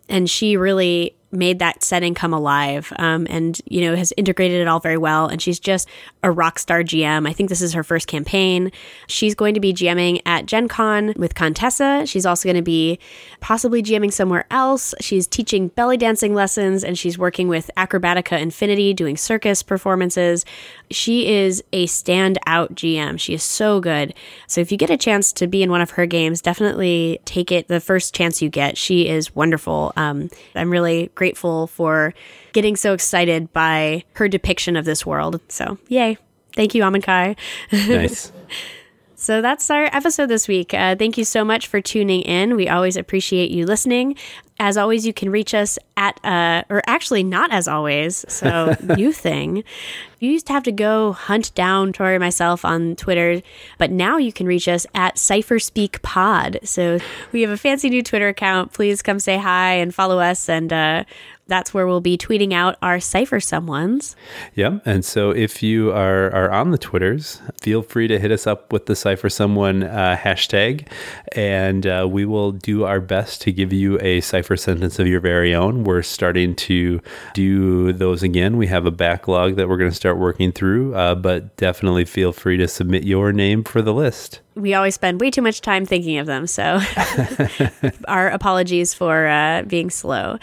and 0.10 0.30
she 0.30 0.58
really 0.58 1.16
made 1.34 1.60
that 1.60 1.84
setting 1.84 2.14
come 2.14 2.34
alive 2.34 2.94
um, 2.98 3.28
and 3.30 3.60
you 3.66 3.82
know 3.82 3.96
has 3.96 4.14
integrated 4.16 4.62
it 4.62 4.68
all 4.68 4.80
very 4.80 4.98
well. 4.98 5.28
And 5.28 5.42
she's 5.42 5.60
just 5.60 5.90
a 6.22 6.32
rock 6.32 6.58
star 6.58 6.84
gm 6.84 7.28
i 7.28 7.34
think 7.34 7.50
this 7.50 7.62
is 7.62 7.74
her 7.74 7.84
first 7.84 8.08
campaign. 8.08 8.72
She's 9.08 9.36
going 9.36 9.54
to 9.56 9.60
be 9.60 9.74
gming 9.74 10.22
at 10.26 10.46
gen 10.46 10.68
con 10.68 11.14
with 11.18 11.36
contessa. 11.36 12.06
She's 12.06 12.26
also 12.26 12.48
going 12.48 12.56
to 12.56 12.62
be 12.62 13.00
possibly 13.40 13.82
gming 13.84 14.14
somewhere 14.14 14.46
else. 14.52 14.94
She's 15.02 15.28
teaching 15.28 15.70
belly 15.70 15.98
dancing 15.98 16.34
lessons 16.34 16.84
and 16.84 16.98
she's 16.98 17.18
working 17.18 17.48
with 17.48 17.70
acrobatica 17.76 18.40
infinity 18.40 18.94
doing 18.94 19.18
circus 19.18 19.64
performances. 19.64 20.46
She 20.92 21.28
is 21.28 21.64
a 21.74 21.88
standout 21.88 22.74
gm 22.74 23.20
she 23.20 23.34
is 23.34 23.44
so 23.44 23.80
good. 23.82 24.14
So 24.48 24.62
if 24.62 24.72
you 24.72 24.78
get 24.78 24.90
a 24.90 24.98
chance 24.98 25.34
to 25.34 25.48
be 25.48 25.64
in 25.64 25.72
one 25.72 25.82
of 25.82 25.92
her 25.92 26.06
games 26.06 26.42
definitely 26.42 27.20
take 27.26 27.52
it 27.52 27.68
the 27.68 27.80
first 27.80 28.14
chance 28.14 28.42
you 28.42 28.50
get. 28.50 28.78
She 28.78 29.08
is 29.08 29.36
wonderful. 29.36 29.94
Um, 29.96 30.30
i'm 30.56 30.70
really 30.70 31.10
grateful 31.16 31.23
for 31.68 32.14
getting 32.52 32.76
so 32.76 32.94
excited 32.94 33.52
by 33.54 34.04
her 34.14 34.28
depiction 34.28 34.76
of 34.76 34.86
this 34.86 35.06
world. 35.06 35.40
So, 35.50 35.78
yay. 35.88 36.18
Thank 36.56 36.76
you, 36.76 36.84
Amankai. 36.84 37.36
Nice. 37.72 38.32
So 39.24 39.42
that's 39.42 39.70
our 39.70 39.86
episode 39.86 40.26
this 40.26 40.50
week. 40.50 40.74
Uh, 40.74 40.98
thank 40.98 41.18
you 41.18 41.24
so 41.24 41.46
much 41.46 41.68
for 41.68 41.80
tuning 41.80 42.24
in. 42.24 42.58
We 42.58 42.68
always 42.68 42.98
appreciate 42.98 43.52
you 43.52 43.66
listening. 43.66 44.18
As 44.60 44.76
always, 44.76 45.06
you 45.06 45.14
can 45.14 45.30
reach 45.30 45.54
us 45.54 45.80
at, 45.96 46.20
uh, 46.26 46.64
or 46.70 46.82
actually 46.88 47.24
not 47.24 47.50
as 47.50 47.70
always, 47.70 48.26
so 48.28 48.76
new 48.98 49.14
thing. 49.14 49.64
You 50.20 50.32
used 50.32 50.48
to 50.48 50.54
have 50.54 50.64
to 50.64 50.74
go 50.74 51.14
hunt 51.14 51.56
down 51.56 51.94
Tori 51.94 52.16
and 52.16 52.22
myself 52.22 52.66
on 52.66 52.98
Twitter, 52.98 53.42
but 53.78 53.92
now 53.92 54.18
you 54.18 54.34
can 54.34 54.46
reach 54.46 54.68
us 54.68 54.86
at 54.94 55.16
CypherSpeakPod. 55.16 56.68
So 56.68 57.00
we 57.32 57.44
have 57.44 57.50
a 57.50 57.58
fancy 57.58 57.90
new 57.90 58.04
Twitter 58.04 58.28
account. 58.28 58.74
Please 58.74 59.02
come 59.02 59.20
say 59.20 59.38
hi 59.38 59.76
and 59.76 59.96
follow 59.96 60.20
us 60.20 60.50
and 60.50 60.74
uh, 60.74 61.06
that's 61.48 61.74
where 61.74 61.86
we'll 61.86 62.02
be 62.02 62.18
tweeting 62.18 62.54
out 62.54 62.78
our 62.82 63.00
cipher 63.00 63.40
someones. 63.40 64.16
Yep. 64.56 64.82
And 64.86 65.04
so 65.04 65.32
if 65.32 65.62
you 65.62 65.92
are, 65.92 66.32
are 66.32 66.52
on 66.52 66.72
the 66.72 66.78
Twitters, 66.78 67.42
feel 67.62 67.82
free 67.82 68.08
to 68.08 68.18
hit 68.18 68.32
us 68.32 68.48
up 68.48 68.72
with 68.72 68.86
the 68.86 68.96
cipher 68.96 69.30
someone 69.30 69.84
uh, 69.84 70.18
hashtag, 70.20 70.88
and 71.34 71.86
uh, 71.86 72.08
we 72.10 72.26
will 72.26 72.52
do 72.52 72.86
our 72.86 73.02
best 73.02 73.42
to 73.42 73.52
give 73.52 73.74
you 73.74 74.00
a 74.00 74.22
cipher 74.22 74.56
sentence 74.56 75.00
of 75.00 75.08
your 75.08 75.20
very 75.20 75.54
own. 75.54 75.84
We're 75.84 76.02
starting 76.02 76.56
to 76.56 77.02
do 77.34 77.92
those 77.92 78.24
again. 78.24 78.58
We 78.58 78.68
have 78.68 78.86
a 78.86 78.92
backlog 78.92 79.56
that 79.58 79.68
we're 79.68 79.78
going 79.78 79.92
to 79.92 79.96
start 79.96 80.18
working 80.18 80.52
through, 80.52 80.96
uh, 80.96 81.16
but 81.16 81.58
definitely 81.58 82.06
feel 82.06 82.32
free 82.32 82.58
to 82.58 82.68
submit 82.68 83.04
your 83.04 83.34
name 83.34 83.64
for 83.64 83.82
the 83.82 83.94
list 83.94 84.40
we 84.56 84.76
always 84.76 84.94
spend 84.94 85.20
way 85.20 85.32
too 85.32 85.42
much 85.42 85.62
time 85.62 85.84
thinking 85.84 86.20
of 86.20 86.28
them. 86.28 86.46
So, 86.46 86.80
our 88.08 88.30
apologies 88.30 88.94
for 88.94 89.26
uh, 89.26 89.64
being 89.64 89.90
slow 89.90 90.38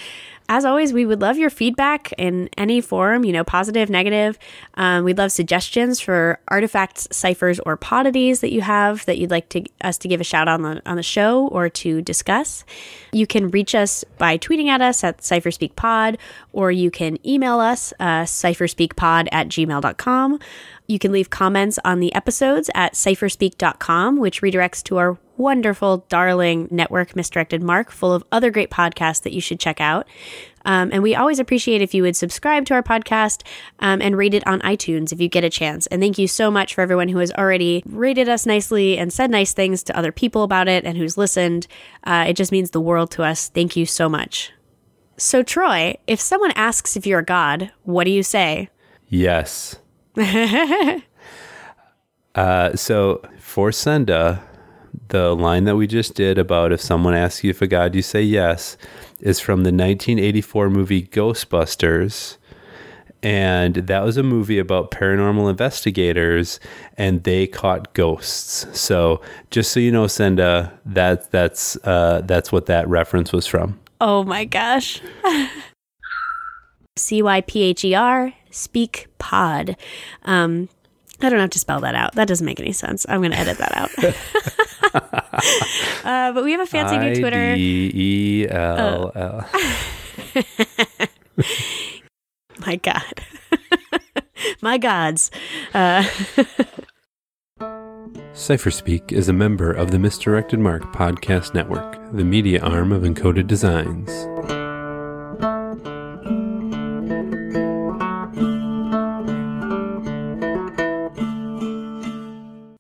as 0.51 0.65
always, 0.65 0.93
we 0.93 1.07
would 1.07 1.21
love 1.21 1.39
your 1.39 1.49
feedback 1.49 2.13
in 2.19 2.51
any 2.59 2.81
form, 2.81 3.25
you 3.25 3.33
know, 3.33 3.45
positive, 3.45 3.89
negative. 3.89 4.37
Um, 4.75 5.05
we'd 5.05 5.17
love 5.17 5.31
suggestions 5.31 6.01
for 6.01 6.41
artifacts, 6.49 7.07
ciphers, 7.13 7.61
or 7.61 7.77
poddities 7.77 8.41
that 8.41 8.51
you 8.51 8.61
have 8.61 9.07
that 9.07 9.17
you'd 9.17 9.31
like 9.31 9.49
to, 9.51 9.65
us 9.83 9.97
to 9.99 10.09
give 10.09 10.21
a 10.21 10.25
shout 10.25 10.49
on 10.49 10.63
the, 10.63 10.83
on 10.85 10.97
the 10.97 11.05
show 11.05 11.47
or 11.47 11.69
to 11.69 12.03
discuss. 12.03 12.65
You 13.13 13.29
can 13.29 13.49
reach 13.51 13.77
us 13.77 14.05
by 14.19 14.39
tweeting 14.39 14.67
at 14.67 14.83
us 14.83 15.05
at 15.05 15.19
CypherSpeakPod, 15.19 16.19
or 16.53 16.73
you 16.73 16.91
can 16.91 17.25
email 17.25 17.61
us, 17.61 17.93
uh, 18.01 18.25
cypherspeakpod 18.25 19.29
at 19.31 19.47
gmail.com. 19.47 20.41
You 20.89 20.99
can 20.99 21.13
leave 21.13 21.31
comments 21.31 21.79
on 21.85 22.01
the 22.01 22.13
episodes 22.13 22.69
at 22.75 22.95
cypherspeak.com, 22.95 24.19
which 24.19 24.43
redirects 24.43 24.83
to 24.83 24.97
our 24.99 25.17
wonderful, 25.41 26.05
darling 26.09 26.69
network, 26.71 27.17
Misdirected 27.17 27.63
Mark, 27.63 27.91
full 27.91 28.13
of 28.13 28.23
other 28.31 28.51
great 28.51 28.71
podcasts 28.71 29.23
that 29.23 29.33
you 29.33 29.41
should 29.41 29.59
check 29.59 29.81
out. 29.81 30.07
Um, 30.65 30.91
and 30.93 31.03
we 31.03 31.15
always 31.15 31.39
appreciate 31.39 31.81
if 31.81 31.95
you 31.95 32.03
would 32.03 32.17
subscribe 32.17 32.67
to 32.67 32.75
our 32.75 32.83
podcast 32.83 33.47
um, 33.79 34.03
and 34.03 34.17
rate 34.17 34.35
it 34.35 34.47
on 34.47 34.61
iTunes 34.61 35.13
if 35.13 35.21
you 35.21 35.29
get 35.29 35.43
a 35.43 35.51
chance. 35.51 35.87
And 35.87 36.03
thank 36.03 36.19
you 36.19 36.29
so 36.29 36.51
much 36.51 36.75
for 36.75 36.83
everyone 36.83 37.09
who 37.09 37.19
has 37.19 37.33
already 37.33 37.83
rated 37.87 38.29
us 38.29 38.45
nicely 38.45 38.99
and 38.99 39.13
said 39.13 39.31
nice 39.31 39.55
things 39.55 39.83
to 39.85 39.97
other 39.97 40.13
people 40.13 40.43
about 40.43 40.69
it 40.69 40.85
and 40.85 40.99
who's 40.99 41.17
listened. 41.17 41.67
Uh, 42.05 42.27
it 42.29 42.35
just 42.35 42.53
means 42.53 42.71
the 42.71 42.81
world 42.81 43.11
to 43.13 43.23
us. 43.23 43.49
Thank 43.49 43.75
you 43.77 43.87
so 43.87 44.09
much. 44.09 44.53
So, 45.17 45.43
Troy, 45.43 45.97
if 46.07 46.21
someone 46.21 46.53
asks 46.53 46.97
if 46.97 47.07
you're 47.07 47.21
a 47.21 47.25
god, 47.25 47.73
what 47.83 48.05
do 48.05 48.11
you 48.11 48.23
say? 48.23 48.69
Yes. 49.09 49.79
uh, 52.35 52.77
so, 52.77 53.23
for 53.39 53.71
Senda, 53.73 54.43
the 55.09 55.35
line 55.35 55.65
that 55.65 55.77
we 55.77 55.87
just 55.87 56.15
did 56.15 56.39
about 56.39 56.73
if 56.73 56.81
someone 56.81 57.15
asks 57.15 57.45
you 57.45 57.51
if 57.51 57.63
a 57.63 57.67
god, 57.67 57.95
you 57.95 58.03
say 58.03 58.23
yes, 58.23 58.77
is 59.21 59.41
from 59.41 59.59
the 59.65 59.69
1984 59.71 60.71
movie 60.71 61.03
Ghostbusters. 61.03 62.37
And 63.23 63.75
that 63.75 64.03
was 64.03 64.17
a 64.17 64.23
movie 64.23 64.59
about 64.59 64.91
paranormal 64.91 65.51
investigators 65.51 66.59
and 66.97 67.23
they 67.25 67.47
caught 67.47 67.93
ghosts. 67.93 68.67
So 68.79 69.21
just 69.51 69.73
so 69.73 69.81
you 69.81 69.93
know, 69.93 70.07
Senda, 70.07 70.79
that 70.87 71.31
that's 71.31 71.77
uh, 71.85 72.23
that's 72.25 72.51
what 72.51 72.65
that 72.67 72.89
reference 72.89 73.31
was 73.31 73.47
from. 73.47 73.79
Oh 74.01 74.25
my 74.25 74.47
gosh. 74.47 75.03
C 76.97 77.21
Y 77.21 77.41
P 77.43 77.63
H 77.63 77.85
E 77.85 77.95
R, 77.95 78.33
speak 78.51 79.09
pod. 79.19 79.77
Um, 80.25 80.71
I 81.23 81.29
don't 81.29 81.41
have 81.41 81.51
to 81.51 81.59
spell 81.59 81.81
that 81.81 81.95
out. 81.95 82.15
That 82.15 82.29
doesn't 82.29 82.47
make 82.47 82.61
any 82.61 82.73
sense. 82.73 83.05
I'm 83.09 83.21
going 83.21 83.33
to 83.33 83.39
edit 83.39 83.59
that 83.59 83.77
out. 83.77 83.91
uh, 86.05 86.33
but 86.33 86.45
we 86.45 86.53
have 86.53 86.61
a 86.61 86.67
fancy 86.67 86.99
new 86.99 87.21
Twitter. 87.21 87.55
E 87.57 88.47
L 88.49 89.13
L. 89.15 89.49
My 92.67 92.77
God. 92.77 93.21
My 94.63 94.79
gods. 94.79 95.31
Uh, 95.75 96.05
Cypherspeak 98.33 99.13
is 99.13 99.29
a 99.29 99.33
member 99.33 99.73
of 99.73 99.91
the 99.91 99.99
Misdirected 99.99 100.59
Mark 100.59 100.83
Podcast 100.93 101.55
Network, 101.55 101.99
the 102.13 102.25
media 102.25 102.61
arm 102.61 102.93
of 102.93 103.03
Encoded 103.03 103.47
Designs. 103.47 104.11